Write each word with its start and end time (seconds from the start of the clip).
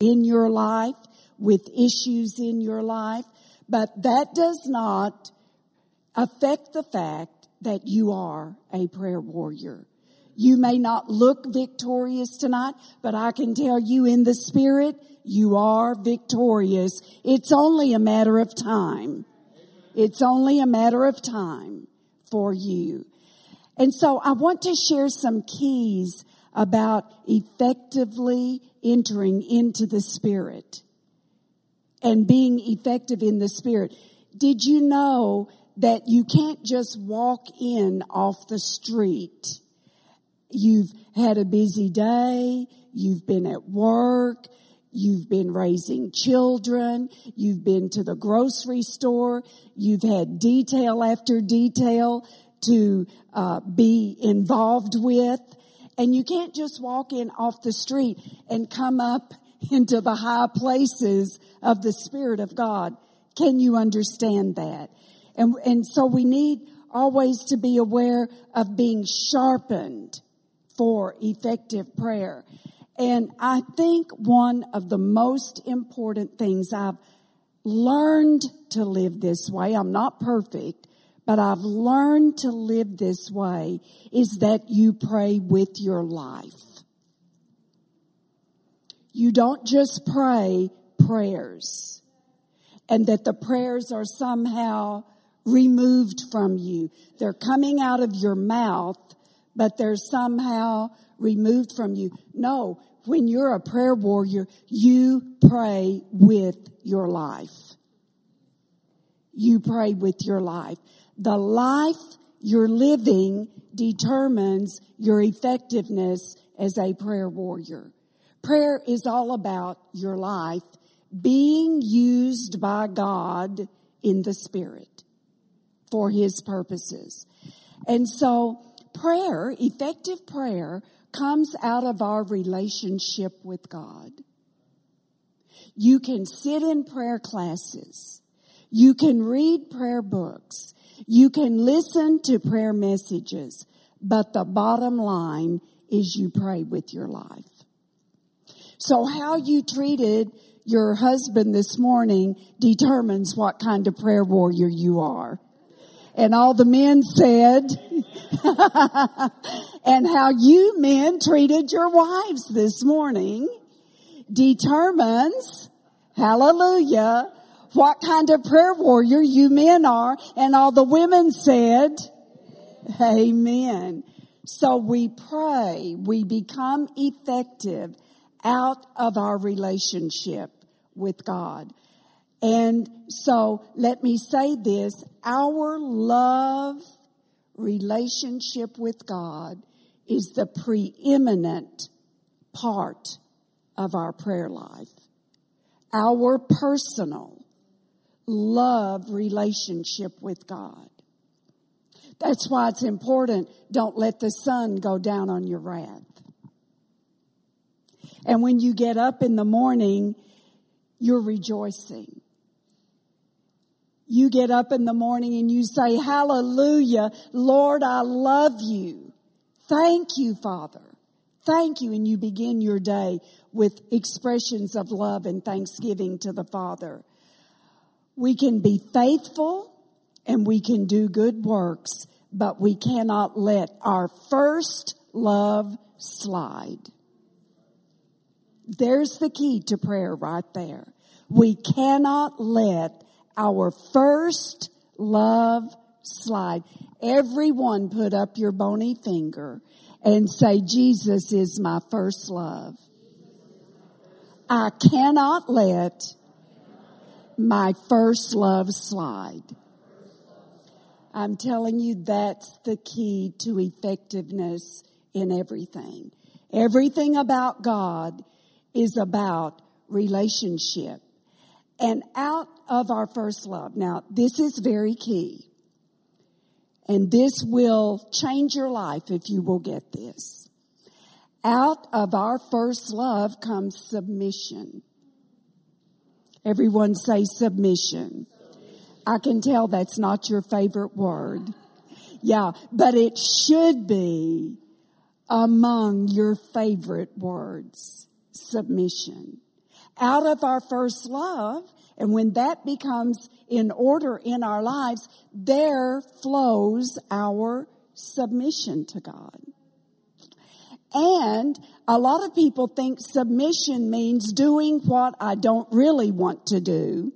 in 0.00 0.24
your 0.24 0.48
life, 0.48 0.94
with 1.38 1.68
issues 1.68 2.38
in 2.38 2.60
your 2.60 2.82
life, 2.82 3.24
but 3.68 3.90
that 4.02 4.28
does 4.34 4.62
not 4.66 5.30
affect 6.14 6.72
the 6.72 6.82
fact 6.82 7.48
that 7.62 7.86
you 7.86 8.12
are 8.12 8.56
a 8.72 8.86
prayer 8.88 9.20
warrior. 9.20 9.84
You 10.36 10.56
may 10.56 10.78
not 10.78 11.10
look 11.10 11.46
victorious 11.48 12.36
tonight, 12.36 12.74
but 13.02 13.16
I 13.16 13.32
can 13.32 13.54
tell 13.54 13.80
you 13.80 14.04
in 14.04 14.22
the 14.22 14.34
spirit, 14.34 14.94
you 15.24 15.56
are 15.56 15.96
victorious. 16.00 17.02
It's 17.24 17.50
only 17.52 17.92
a 17.92 17.98
matter 17.98 18.38
of 18.38 18.54
time. 18.54 19.24
It's 19.96 20.22
only 20.22 20.60
a 20.60 20.66
matter 20.66 21.06
of 21.06 21.20
time 21.20 21.88
for 22.30 22.52
you. 22.52 23.04
And 23.76 23.92
so 23.92 24.20
I 24.22 24.32
want 24.32 24.62
to 24.62 24.76
share 24.76 25.08
some 25.08 25.42
keys 25.42 26.24
about 26.54 27.04
effectively 27.26 28.62
entering 28.82 29.42
into 29.42 29.86
the 29.86 30.00
Spirit 30.00 30.82
and 32.02 32.26
being 32.26 32.60
effective 32.60 33.22
in 33.22 33.38
the 33.38 33.48
Spirit. 33.48 33.94
Did 34.36 34.62
you 34.62 34.82
know 34.82 35.48
that 35.78 36.02
you 36.06 36.24
can't 36.24 36.64
just 36.64 37.00
walk 37.00 37.46
in 37.60 38.02
off 38.10 38.48
the 38.48 38.58
street? 38.58 39.60
You've 40.50 40.90
had 41.14 41.38
a 41.38 41.44
busy 41.44 41.90
day. 41.90 42.66
You've 42.92 43.26
been 43.26 43.46
at 43.46 43.68
work. 43.68 44.46
You've 44.90 45.28
been 45.28 45.52
raising 45.52 46.10
children. 46.12 47.10
You've 47.36 47.62
been 47.64 47.90
to 47.90 48.02
the 48.02 48.16
grocery 48.16 48.82
store. 48.82 49.42
You've 49.76 50.02
had 50.02 50.38
detail 50.38 51.04
after 51.04 51.40
detail 51.40 52.26
to 52.66 53.06
uh, 53.32 53.60
be 53.60 54.16
involved 54.20 54.94
with. 54.96 55.40
And 55.98 56.14
you 56.14 56.22
can't 56.22 56.54
just 56.54 56.80
walk 56.80 57.12
in 57.12 57.30
off 57.30 57.60
the 57.62 57.72
street 57.72 58.18
and 58.48 58.70
come 58.70 59.00
up 59.00 59.34
into 59.70 60.00
the 60.00 60.14
high 60.14 60.46
places 60.54 61.38
of 61.62 61.82
the 61.82 61.92
Spirit 61.92 62.40
of 62.40 62.54
God. 62.54 62.96
Can 63.36 63.58
you 63.58 63.76
understand 63.76 64.56
that? 64.56 64.88
And, 65.36 65.54
and 65.64 65.86
so 65.86 66.06
we 66.06 66.24
need 66.24 66.60
always 66.90 67.44
to 67.48 67.56
be 67.56 67.76
aware 67.76 68.28
of 68.54 68.76
being 68.76 69.04
sharpened 69.04 70.20
for 70.76 71.14
effective 71.20 71.94
prayer. 71.96 72.44
And 72.98 73.30
I 73.38 73.62
think 73.76 74.10
one 74.12 74.64
of 74.72 74.88
the 74.88 74.98
most 74.98 75.62
important 75.66 76.38
things 76.38 76.72
I've 76.72 76.96
learned 77.62 78.42
to 78.70 78.84
live 78.84 79.20
this 79.20 79.48
way, 79.52 79.74
I'm 79.74 79.92
not 79.92 80.18
perfect, 80.18 80.87
but 81.28 81.38
I've 81.38 81.60
learned 81.60 82.38
to 82.38 82.48
live 82.48 82.96
this 82.96 83.30
way 83.30 83.80
is 84.10 84.38
that 84.40 84.62
you 84.68 84.94
pray 84.94 85.38
with 85.38 85.68
your 85.78 86.02
life. 86.02 86.82
You 89.12 89.30
don't 89.30 89.66
just 89.66 90.08
pray 90.10 90.70
prayers 91.06 92.00
and 92.88 93.08
that 93.08 93.24
the 93.24 93.34
prayers 93.34 93.92
are 93.92 94.06
somehow 94.06 95.04
removed 95.44 96.22
from 96.32 96.56
you. 96.56 96.90
They're 97.18 97.34
coming 97.34 97.78
out 97.78 98.00
of 98.00 98.14
your 98.14 98.34
mouth, 98.34 98.96
but 99.54 99.76
they're 99.76 99.96
somehow 99.96 100.88
removed 101.18 101.72
from 101.76 101.94
you. 101.94 102.10
No, 102.32 102.80
when 103.04 103.28
you're 103.28 103.52
a 103.52 103.60
prayer 103.60 103.94
warrior, 103.94 104.46
you 104.68 105.36
pray 105.46 106.00
with 106.10 106.56
your 106.84 107.06
life. 107.06 107.76
You 109.32 109.60
pray 109.60 109.94
with 109.94 110.16
your 110.24 110.40
life. 110.40 110.78
The 111.16 111.36
life 111.36 111.96
you're 112.40 112.68
living 112.68 113.48
determines 113.74 114.80
your 114.98 115.22
effectiveness 115.22 116.36
as 116.58 116.78
a 116.78 116.94
prayer 116.94 117.28
warrior. 117.28 117.92
Prayer 118.42 118.80
is 118.86 119.06
all 119.06 119.32
about 119.32 119.78
your 119.92 120.16
life 120.16 120.62
being 121.20 121.80
used 121.82 122.60
by 122.60 122.86
God 122.86 123.68
in 124.02 124.22
the 124.22 124.34
Spirit 124.34 125.04
for 125.90 126.10
His 126.10 126.40
purposes. 126.40 127.26
And 127.86 128.08
so 128.08 128.60
prayer, 128.94 129.54
effective 129.58 130.26
prayer, 130.26 130.82
comes 131.12 131.54
out 131.62 131.84
of 131.84 132.02
our 132.02 132.22
relationship 132.24 133.32
with 133.42 133.68
God. 133.68 134.12
You 135.74 136.00
can 136.00 136.26
sit 136.26 136.62
in 136.62 136.84
prayer 136.84 137.18
classes. 137.18 138.20
You 138.70 138.94
can 138.94 139.22
read 139.22 139.70
prayer 139.70 140.02
books. 140.02 140.74
You 141.06 141.30
can 141.30 141.58
listen 141.58 142.20
to 142.24 142.38
prayer 142.38 142.72
messages, 142.72 143.66
but 144.00 144.32
the 144.32 144.44
bottom 144.44 144.96
line 144.96 145.60
is 145.90 146.16
you 146.16 146.30
pray 146.30 146.64
with 146.64 146.92
your 146.92 147.08
life. 147.08 147.44
So 148.78 149.04
how 149.04 149.36
you 149.36 149.62
treated 149.62 150.30
your 150.64 150.94
husband 150.94 151.54
this 151.54 151.78
morning 151.78 152.36
determines 152.60 153.34
what 153.34 153.58
kind 153.58 153.86
of 153.86 153.96
prayer 153.96 154.22
warrior 154.22 154.68
you 154.68 155.00
are. 155.00 155.40
And 156.14 156.34
all 156.34 156.52
the 156.52 156.64
men 156.64 157.02
said, 157.02 157.62
and 159.84 160.06
how 160.06 160.30
you 160.36 160.78
men 160.78 161.18
treated 161.20 161.70
your 161.72 161.88
wives 161.90 162.52
this 162.52 162.84
morning 162.84 163.48
determines, 164.30 165.70
hallelujah, 166.16 167.32
what 167.72 168.00
kind 168.04 168.30
of 168.30 168.44
prayer 168.44 168.74
warrior 168.74 169.20
you 169.20 169.50
men 169.50 169.84
are. 169.84 170.16
And 170.36 170.54
all 170.54 170.72
the 170.72 170.84
women 170.84 171.30
said, 171.30 171.92
Amen. 173.00 174.04
So 174.44 174.78
we 174.78 175.08
pray, 175.08 175.94
we 175.98 176.24
become 176.24 176.88
effective 176.96 177.94
out 178.42 178.86
of 178.96 179.18
our 179.18 179.36
relationship 179.36 180.50
with 180.94 181.24
God. 181.24 181.72
And 182.40 182.88
so 183.08 183.64
let 183.74 184.02
me 184.02 184.16
say 184.16 184.56
this, 184.56 185.04
our 185.24 185.78
love 185.78 186.80
relationship 187.56 188.78
with 188.78 189.04
God 189.04 189.62
is 190.08 190.32
the 190.34 190.46
preeminent 190.46 191.88
part 192.54 193.18
of 193.76 193.94
our 193.94 194.12
prayer 194.12 194.48
life. 194.48 194.88
Our 195.92 196.38
personal 196.38 197.37
love 198.28 199.10
relationship 199.10 200.12
with 200.20 200.46
God. 200.46 200.88
That's 202.20 202.48
why 202.50 202.68
it's 202.68 202.84
important. 202.84 203.48
Don't 203.70 203.96
let 203.96 204.20
the 204.20 204.30
sun 204.30 204.76
go 204.76 204.98
down 204.98 205.30
on 205.30 205.46
your 205.46 205.60
wrath. 205.60 206.02
And 208.26 208.42
when 208.42 208.60
you 208.60 208.74
get 208.74 208.96
up 208.96 209.22
in 209.22 209.36
the 209.36 209.44
morning, 209.44 210.14
you're 210.98 211.22
rejoicing. 211.22 212.20
You 214.06 214.30
get 214.30 214.50
up 214.50 214.72
in 214.72 214.84
the 214.84 214.94
morning 214.94 215.34
and 215.38 215.50
you 215.50 215.64
say, 215.64 215.96
hallelujah, 215.96 217.10
Lord, 217.32 217.82
I 217.82 218.00
love 218.00 218.54
you. 218.60 219.12
Thank 219.68 220.08
you, 220.16 220.34
Father. 220.42 220.80
Thank 221.46 221.80
you. 221.80 221.92
And 221.92 222.08
you 222.08 222.16
begin 222.16 222.60
your 222.60 222.78
day 222.78 223.20
with 223.52 223.80
expressions 223.92 224.76
of 224.76 224.90
love 224.90 225.26
and 225.26 225.44
thanksgiving 225.44 226.18
to 226.20 226.32
the 226.32 226.44
Father. 226.44 227.02
We 228.18 228.34
can 228.34 228.58
be 228.58 228.80
faithful 228.92 229.72
and 230.26 230.44
we 230.44 230.60
can 230.60 230.86
do 230.86 231.08
good 231.08 231.44
works, 231.44 232.08
but 232.32 232.60
we 232.60 232.74
cannot 232.74 233.38
let 233.38 233.70
our 233.80 234.08
first 234.28 234.96
love 235.12 235.72
slide. 235.98 236.90
There's 238.66 239.18
the 239.18 239.30
key 239.30 239.62
to 239.68 239.78
prayer 239.78 240.16
right 240.16 240.44
there. 240.52 240.92
We 241.28 241.54
cannot 241.54 242.40
let 242.40 243.04
our 243.36 243.70
first 243.92 244.70
love 244.98 245.62
slide. 246.02 246.64
Everyone 247.00 247.88
put 247.88 248.14
up 248.14 248.36
your 248.36 248.50
bony 248.50 248.96
finger 249.04 249.62
and 250.02 250.28
say, 250.28 250.60
Jesus 250.60 251.32
is 251.32 251.60
my 251.62 251.78
first 251.88 252.28
love. 252.30 252.74
I 254.50 254.70
cannot 254.90 255.48
let 255.48 256.02
my 257.38 257.72
first 257.88 258.34
love 258.34 258.66
slide. 258.70 259.44
I'm 261.14 261.36
telling 261.36 261.78
you 261.78 261.94
that's 262.04 262.58
the 262.64 262.76
key 262.76 263.32
to 263.44 263.58
effectiveness 263.58 264.82
in 265.14 265.32
everything. 265.32 266.10
Everything 266.52 267.16
about 267.16 267.62
God 267.62 268.22
is 268.74 268.96
about 268.96 269.62
relationship. 269.88 271.00
And 271.80 272.02
out 272.16 272.48
of 272.68 272.90
our 272.90 273.06
first 273.06 273.46
love. 273.46 273.76
Now, 273.76 274.02
this 274.10 274.40
is 274.40 274.60
very 274.62 274.94
key. 274.94 275.44
And 276.88 277.10
this 277.10 277.44
will 277.44 278.08
change 278.12 278.54
your 278.54 278.70
life 278.70 279.10
if 279.10 279.28
you 279.28 279.42
will 279.42 279.60
get 279.60 279.92
this. 279.92 280.48
Out 281.44 281.86
of 281.92 282.14
our 282.14 282.40
first 282.50 282.92
love 282.92 283.40
comes 283.40 283.76
submission. 283.88 284.82
Everyone 286.48 286.94
say 286.94 287.24
submission. 287.24 288.26
I 289.06 289.18
can 289.18 289.42
tell 289.42 289.68
that's 289.68 289.98
not 289.98 290.30
your 290.30 290.40
favorite 290.40 290.96
word. 290.96 291.42
Yeah, 292.22 292.52
but 292.72 292.94
it 292.94 293.18
should 293.18 293.86
be 293.86 294.56
among 295.28 296.08
your 296.08 296.36
favorite 296.54 297.10
words. 297.18 298.06
Submission. 298.32 299.42
out 300.00 300.24
of 300.24 300.42
our 300.42 300.60
first 300.60 301.06
love. 301.10 301.64
And 301.98 302.12
when 302.12 302.32
that 302.34 302.64
becomes 302.64 303.28
in 303.48 303.70
order 303.70 304.18
in 304.24 304.42
our 304.42 304.62
lives, 304.62 305.06
there 305.34 306.00
flows 306.22 306.98
our 307.10 307.68
submission 307.94 308.86
to 308.86 309.00
God. 309.00 309.40
And 310.92 311.58
a 311.86 311.98
lot 311.98 312.24
of 312.24 312.34
people 312.34 312.66
think 312.66 312.98
submission 313.00 313.90
means 313.90 314.32
doing 314.32 314.80
what 314.80 315.14
I 315.20 315.34
don't 315.34 315.68
really 315.70 316.10
want 316.10 316.46
to 316.46 316.60
do, 316.60 317.12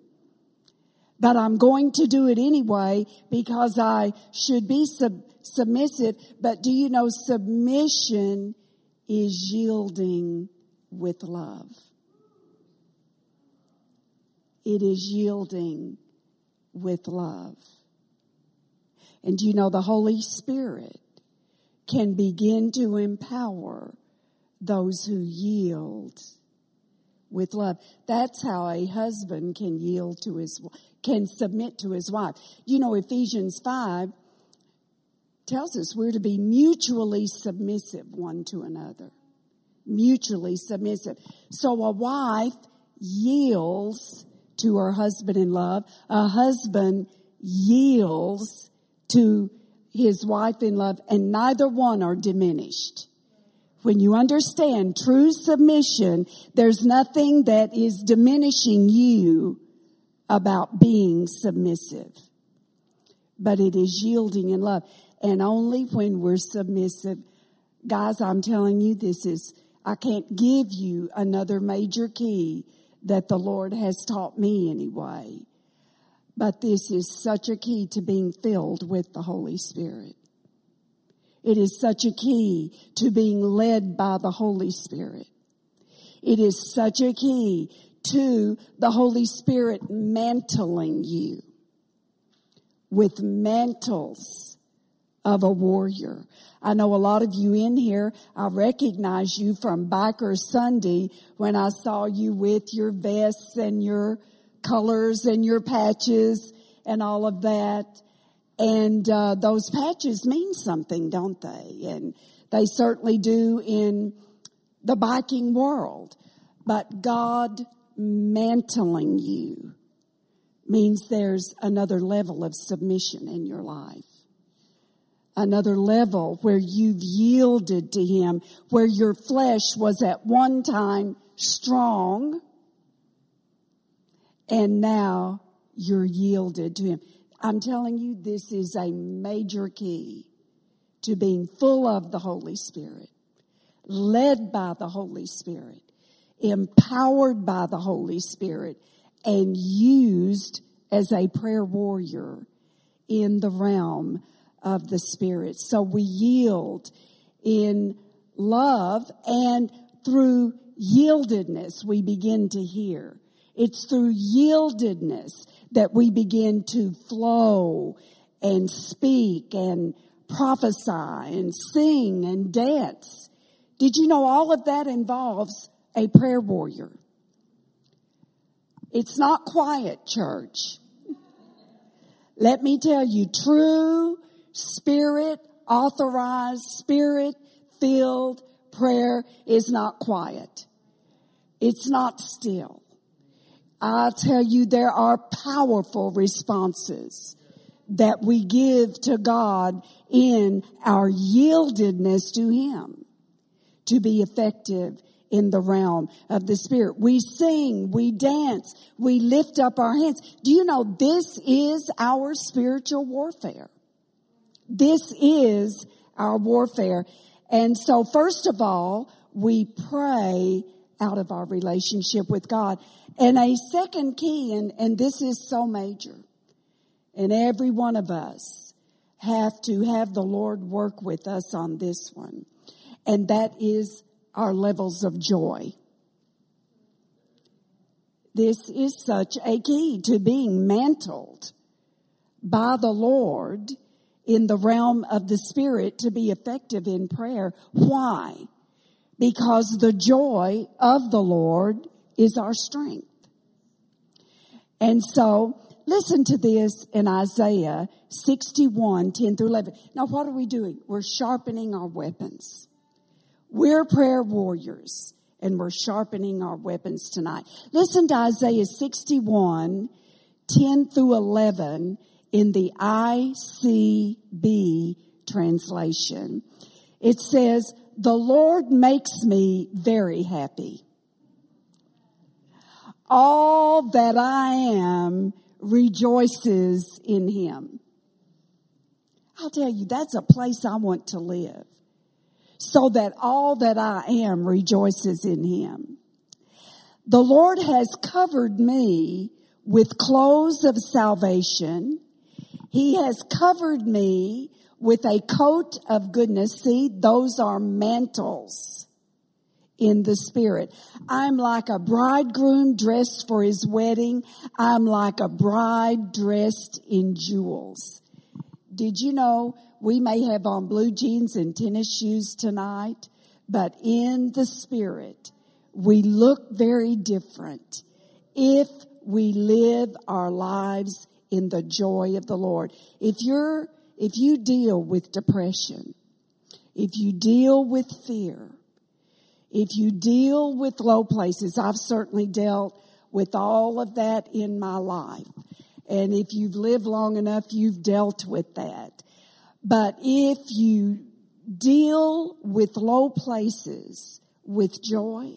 but 1.19 1.36
I'm 1.36 1.56
going 1.56 1.92
to 1.92 2.06
do 2.06 2.28
it 2.28 2.38
anyway 2.38 3.06
because 3.30 3.78
I 3.78 4.12
should 4.32 4.69
be 4.69 4.86
sub- 4.86 5.22
submissive. 5.42 6.16
But 6.40 6.62
do 6.62 6.70
you 6.70 6.90
know 6.90 7.06
submission 7.08 8.54
is 9.08 9.50
yielding 9.52 10.48
with 10.90 11.22
love? 11.22 11.70
It 14.64 14.82
is 14.82 15.08
yielding 15.10 15.96
with 16.72 17.08
love. 17.08 17.56
And 19.24 19.38
do 19.38 19.46
you 19.46 19.54
know 19.54 19.70
the 19.70 19.82
Holy 19.82 20.20
Spirit 20.20 21.01
can 21.88 22.14
begin 22.14 22.70
to 22.73 22.96
empower 22.96 23.94
those 24.61 25.05
who 25.05 25.20
yield 25.20 26.19
with 27.31 27.55
love. 27.55 27.79
That's 28.06 28.43
how 28.43 28.69
a 28.69 28.87
husband 28.87 29.56
can 29.56 29.79
yield 29.79 30.20
to 30.25 30.37
his, 30.37 30.61
can 31.02 31.26
submit 31.26 31.79
to 31.79 31.93
his 31.93 32.11
wife. 32.12 32.37
You 32.64 32.79
know, 32.79 32.94
Ephesians 32.94 33.61
5 33.64 34.11
tells 35.46 35.76
us 35.76 35.96
we're 35.96 36.12
to 36.12 36.20
be 36.20 36.38
mutually 36.38 37.26
submissive 37.26 38.06
one 38.11 38.44
to 38.50 38.62
another. 38.62 39.11
Mutually 39.84 40.56
submissive. 40.56 41.17
So 41.50 41.70
a 41.82 41.90
wife 41.90 42.55
yields 43.00 44.25
to 44.58 44.76
her 44.76 44.93
husband 44.93 45.37
in 45.37 45.50
love. 45.50 45.84
A 46.08 46.29
husband 46.29 47.08
yields 47.40 48.70
to 49.08 49.50
his 49.93 50.25
wife 50.25 50.62
in 50.62 50.77
love 50.77 50.99
and 51.09 51.31
neither 51.31 51.69
one 51.69 52.03
are 52.03 52.17
diminished. 52.17 53.09
When 53.83 54.00
you 54.00 54.15
understand 54.15 54.97
true 54.97 55.33
submission, 55.33 56.27
there's 56.55 56.85
nothing 56.85 57.44
that 57.44 57.77
is 57.77 58.03
diminishing 58.06 58.89
you 58.89 59.61
about 60.31 60.79
being 60.81 61.27
submissive. 61.27 62.12
But 63.39 63.59
it 63.59 63.77
is 63.77 64.00
yielding 64.05 64.50
in 64.50 64.61
love. 64.61 64.85
And 65.21 65.43
only 65.43 65.85
when 65.85 66.21
we're 66.21 66.37
submissive, 66.37 67.19
guys, 67.87 68.21
I'm 68.21 68.41
telling 68.41 68.81
you, 68.81 68.94
this 68.94 69.27
is, 69.27 69.53
I 69.85 69.97
can't 69.97 70.29
give 70.35 70.69
you 70.71 71.11
another 71.15 71.61
major 71.61 72.09
key 72.09 72.65
that 73.05 73.27
the 73.29 73.39
Lord 73.39 73.73
has 73.73 74.05
taught 74.05 74.39
me 74.39 74.71
anyway. 74.71 75.41
But 76.37 76.61
this 76.61 76.90
is 76.90 77.23
such 77.23 77.49
a 77.49 77.56
key 77.56 77.87
to 77.93 78.00
being 78.00 78.32
filled 78.32 78.88
with 78.88 79.12
the 79.12 79.23
Holy 79.23 79.56
Spirit. 79.56 80.17
It 81.43 81.58
is 81.58 81.79
such 81.79 82.05
a 82.05 82.12
key 82.12 82.73
to 82.96 83.11
being 83.11 83.40
led 83.40 83.96
by 83.96 84.19
the 84.19 84.31
Holy 84.31 84.70
Spirit. 84.70 85.26
It 86.23 86.38
is 86.38 86.73
such 86.73 87.00
a 87.00 87.12
key 87.12 87.70
to 88.05 88.56
the 88.79 88.90
Holy 88.90 89.26
Spirit 89.26 89.82
mantling 89.90 91.05
you 91.05 91.43
with 92.90 93.20
mantles 93.20 94.56
of 95.25 95.43
a 95.43 95.50
warrior. 95.50 96.25
I 96.61 96.75
know 96.75 96.94
a 96.94 96.96
lot 96.96 97.23
of 97.23 97.31
you 97.34 97.55
in 97.55 97.76
here, 97.76 98.12
I 98.37 98.49
recognize 98.49 99.38
you 99.38 99.55
from 99.55 99.88
Biker 99.88 100.37
Sunday 100.37 101.11
when 101.37 101.56
I 101.56 101.70
saw 101.70 102.06
you 102.06 102.32
with 102.32 102.73
your 102.73 102.93
vests 102.93 103.56
and 103.56 103.82
your 103.82 104.19
colors 104.62 105.25
and 105.25 105.44
your 105.44 105.61
patches 105.61 106.53
and 106.87 107.03
all 107.03 107.26
of 107.26 107.43
that. 107.43 107.87
And 108.59 109.09
uh, 109.09 109.35
those 109.35 109.70
patches 109.70 110.26
mean 110.26 110.55
something, 110.55 111.11
don't 111.11 111.41
they? 111.41 111.87
And 111.88 112.14
they 112.50 112.64
certainly 112.67 113.19
do 113.19 113.62
in 113.64 114.12
the 114.85 114.97
biking 114.97 115.55
world. 115.55 116.17
But 116.64 117.03
God 117.03 117.61
mantling 117.97 119.19
you 119.19 119.75
means 120.67 121.08
there's 121.08 121.55
another 121.61 122.00
level 122.00 122.44
of 122.44 122.55
submission 122.55 123.29
in 123.29 123.47
your 123.47 123.62
life. 123.62 124.05
Another 125.37 125.76
level 125.76 126.38
where 126.43 126.61
you've 126.61 127.00
yielded 127.00 127.93
to 127.93 128.05
Him, 128.05 128.43
where 128.69 128.87
your 128.87 129.15
flesh 129.15 129.76
was 129.76 130.03
at 130.03 130.26
one 130.26 130.62
time 130.62 131.17
strong 131.37 132.41
and 134.49 134.81
now 134.81 135.41
you're 135.75 136.05
yielded 136.05 136.77
to 136.77 136.83
Him. 136.85 137.00
I'm 137.41 137.61
telling 137.61 137.99
you, 137.99 138.17
this 138.19 138.53
is 138.53 138.77
a 138.77 138.91
major 138.91 139.69
key 139.69 140.27
to 141.03 141.17
being 141.17 141.49
full 141.59 141.89
of 141.89 142.12
the 142.12 142.19
Holy 142.19 142.56
Spirit, 142.56 143.09
led 143.85 144.53
by 144.53 144.75
the 144.79 144.89
Holy 144.89 145.27
Spirit, 145.27 145.83
empowered 146.41 147.44
by 147.44 147.67
the 147.67 147.79
Holy 147.79 148.21
Spirit, 148.21 148.77
and 149.25 149.56
used 149.56 150.62
as 150.91 151.12
a 151.12 151.29
prayer 151.29 151.65
warrior 151.65 152.47
in 153.09 153.41
the 153.41 153.50
realm 153.50 154.23
of 154.62 154.89
the 154.89 154.99
Spirit. 154.99 155.56
So 155.59 155.83
we 155.83 156.03
yield 156.03 156.91
in 157.43 157.97
love 158.37 159.11
and 159.27 159.71
through 160.05 160.55
yieldedness 160.81 161.85
we 161.85 162.03
begin 162.03 162.49
to 162.50 162.62
hear. 162.62 163.17
It's 163.54 163.84
through 163.84 164.14
yieldedness 164.14 165.46
that 165.72 165.93
we 165.93 166.10
begin 166.10 166.64
to 166.69 166.93
flow 167.08 167.96
and 168.40 168.70
speak 168.70 169.54
and 169.54 169.94
prophesy 170.28 170.90
and 170.90 171.54
sing 171.54 172.25
and 172.25 172.52
dance. 172.52 173.28
Did 173.78 173.96
you 173.96 174.06
know 174.06 174.25
all 174.25 174.52
of 174.52 174.64
that 174.64 174.87
involves 174.87 175.69
a 175.94 176.08
prayer 176.08 176.40
warrior? 176.40 176.90
It's 178.90 179.19
not 179.19 179.44
quiet 179.44 180.06
church. 180.06 180.78
Let 182.37 182.62
me 182.62 182.78
tell 182.78 183.05
you, 183.05 183.26
true 183.44 184.19
spirit 184.52 185.38
authorized, 185.66 186.62
spirit 186.62 187.34
filled 187.81 188.43
prayer 188.72 189.25
is 189.46 189.70
not 189.70 189.98
quiet. 189.98 190.66
It's 191.60 191.88
not 191.88 192.20
still. 192.20 192.81
I 193.82 194.11
tell 194.17 194.43
you, 194.43 194.64
there 194.64 194.93
are 194.93 195.19
powerful 195.19 196.12
responses 196.12 197.36
that 197.89 198.22
we 198.22 198.44
give 198.44 198.94
to 199.03 199.19
God 199.19 199.82
in 200.08 200.62
our 200.84 201.10
yieldedness 201.10 202.32
to 202.34 202.48
Him 202.48 203.05
to 203.86 203.98
be 203.98 204.22
effective 204.22 205.03
in 205.32 205.51
the 205.51 205.60
realm 205.60 206.08
of 206.29 206.46
the 206.46 206.56
Spirit. 206.56 207.01
We 207.01 207.19
sing, 207.19 207.91
we 207.91 208.12
dance, 208.12 208.72
we 208.98 209.19
lift 209.19 209.58
up 209.58 209.81
our 209.81 209.96
hands. 209.96 210.20
Do 210.44 210.53
you 210.53 210.65
know 210.65 210.84
this 210.84 211.41
is 211.44 211.91
our 211.98 212.34
spiritual 212.34 213.05
warfare? 213.05 213.69
This 214.69 215.12
is 215.20 215.86
our 216.17 216.39
warfare. 216.39 217.05
And 217.51 217.77
so 217.77 218.05
first 218.05 218.46
of 218.46 218.60
all, 218.60 219.12
we 219.32 219.67
pray 219.91 220.62
out 221.01 221.19
of 221.19 221.31
our 221.31 221.44
relationship 221.44 222.29
with 222.29 222.49
God. 222.49 222.79
And 223.19 223.39
a 223.39 223.55
second 223.70 224.17
key, 224.17 224.55
and, 224.55 224.72
and 224.79 224.99
this 224.99 225.20
is 225.20 225.49
so 225.49 225.67
major, 225.67 226.17
and 227.15 227.32
every 227.32 227.70
one 227.70 227.96
of 227.96 228.11
us 228.11 228.75
have 229.19 229.53
to 229.63 229.84
have 229.84 230.15
the 230.15 230.22
Lord 230.22 230.63
work 230.63 231.03
with 231.03 231.29
us 231.29 231.55
on 231.55 231.79
this 231.79 232.11
one, 232.15 232.44
and 233.06 233.29
that 233.29 233.53
is 233.61 234.03
our 234.34 234.53
levels 234.53 235.05
of 235.05 235.20
joy. 235.20 235.72
This 238.34 238.70
is 238.70 239.05
such 239.05 239.37
a 239.44 239.61
key 239.61 240.01
to 240.06 240.19
being 240.19 240.67
mantled 240.67 241.53
by 242.43 242.77
the 242.81 242.91
Lord 242.91 243.70
in 244.25 244.46
the 244.46 244.56
realm 244.56 245.05
of 245.11 245.29
the 245.29 245.37
Spirit 245.37 245.99
to 245.99 246.11
be 246.11 246.31
effective 246.31 246.87
in 246.87 247.08
prayer. 247.08 247.53
Why? 247.72 248.34
Because 249.22 249.79
the 249.79 249.93
joy 249.93 250.67
of 250.81 251.12
the 251.12 251.22
Lord 251.22 251.86
is 252.19 252.36
our 252.36 252.52
strength. 252.52 253.06
And 254.81 255.00
so, 255.00 255.60
listen 255.86 256.24
to 256.24 256.36
this 256.36 256.88
in 256.93 257.06
Isaiah 257.06 257.88
61, 258.08 259.12
10 259.12 259.36
through 259.36 259.46
11. 259.46 259.74
Now, 259.94 260.06
what 260.06 260.26
are 260.26 260.32
we 260.32 260.46
doing? 260.46 260.81
We're 260.88 261.02
sharpening 261.02 261.72
our 261.72 261.86
weapons. 261.86 262.67
We're 263.48 263.84
prayer 263.84 264.24
warriors 264.24 265.14
and 265.38 265.56
we're 265.56 265.70
sharpening 265.70 266.43
our 266.43 266.56
weapons 266.56 267.08
tonight. 267.08 267.44
Listen 267.70 268.08
to 268.08 268.14
Isaiah 268.14 268.67
61, 268.67 269.88
10 270.48 270.88
through 270.88 271.14
11 271.14 271.96
in 272.32 272.50
the 272.50 272.72
ICB 272.76 274.17
translation. 275.31 276.43
It 277.00 277.20
says, 277.20 277.72
the 277.96 278.15
Lord 278.15 278.70
makes 278.70 279.22
me 279.25 279.69
very 279.72 280.22
happy. 280.22 280.84
all 283.15 283.91
that 283.91 284.17
I 284.17 284.55
am 284.55 285.34
rejoices 285.61 286.99
in 287.05 287.29
him. 287.29 287.79
I'll 289.39 289.51
tell 289.51 289.69
you, 289.69 289.84
that's 289.84 290.15
a 290.15 290.22
place 290.22 290.65
I 290.65 290.77
want 290.77 291.08
to 291.08 291.19
live. 291.19 291.67
So 292.58 292.89
that 292.91 293.13
all 293.20 293.56
that 293.56 293.77
I 293.77 294.05
am 294.06 294.49
rejoices 294.49 295.27
in 295.27 295.44
him. 295.44 295.99
The 297.06 297.22
Lord 297.22 297.58
has 297.58 297.89
covered 298.03 298.58
me 298.58 299.31
with 299.67 299.99
clothes 299.99 300.65
of 300.65 300.79
salvation. 300.79 302.01
He 302.70 302.96
has 302.96 303.22
covered 303.39 303.82
me 303.82 304.51
with 304.82 305.05
a 305.05 305.20
coat 305.20 305.79
of 305.89 306.10
goodness. 306.10 306.60
See, 306.60 306.91
those 306.93 307.39
are 307.39 307.60
mantles 307.60 308.89
in 309.79 310.03
the 310.03 310.17
spirit. 310.17 310.74
I'm 311.08 311.36
like 311.36 311.69
a 311.69 311.79
bridegroom 311.79 312.77
dressed 312.77 313.27
for 313.29 313.44
his 313.44 313.65
wedding. 313.67 314.24
I'm 314.58 314.84
like 314.84 315.20
a 315.20 315.29
bride 315.29 316.12
dressed 316.12 316.81
in 316.91 317.15
jewels. 317.17 318.03
Did 318.74 318.98
you 318.98 319.12
know 319.12 319.55
we 319.81 320.01
may 320.01 320.22
have 320.24 320.46
on 320.46 320.67
blue 320.67 320.91
jeans 320.91 321.36
and 321.36 321.56
tennis 321.56 321.98
shoes 321.98 322.34
tonight, 322.34 323.08
but 323.48 323.74
in 323.84 324.32
the 324.34 324.46
spirit, 324.46 325.31
we 325.72 326.03
look 326.03 326.51
very 326.51 326.96
different 326.96 327.82
if 328.34 328.69
we 329.05 329.32
live 329.32 329.91
our 330.08 330.31
lives 330.31 331.06
in 331.31 331.48
the 331.48 331.62
joy 331.62 332.15
of 332.17 332.27
the 332.27 332.36
Lord. 332.36 332.72
If 333.01 333.17
you're, 333.20 333.69
if 333.96 334.13
you 334.17 334.37
deal 334.39 334.82
with 334.82 335.13
depression, 335.13 335.94
if 336.75 336.91
you 336.94 337.13
deal 337.13 337.65
with 337.65 337.87
fear, 338.06 338.51
if 339.51 339.77
you 339.77 339.91
deal 339.91 340.56
with 340.56 340.81
low 340.81 341.05
places, 341.05 341.58
I've 341.58 341.77
certainly 341.77 342.27
dealt 342.27 342.82
with 343.11 343.34
all 343.34 343.81
of 343.81 343.96
that 343.96 344.29
in 344.32 344.58
my 344.58 344.79
life. 344.79 345.27
And 345.89 346.15
if 346.15 346.29
you've 346.32 346.56
lived 346.56 346.87
long 346.87 347.17
enough, 347.17 347.44
you've 347.51 347.82
dealt 347.82 348.25
with 348.25 348.55
that. 348.55 349.03
But 349.63 349.96
if 350.03 350.39
you 350.49 351.05
deal 351.58 352.37
with 352.43 352.77
low 352.77 353.11
places 353.11 354.20
with 354.44 354.82
joy, 354.82 355.37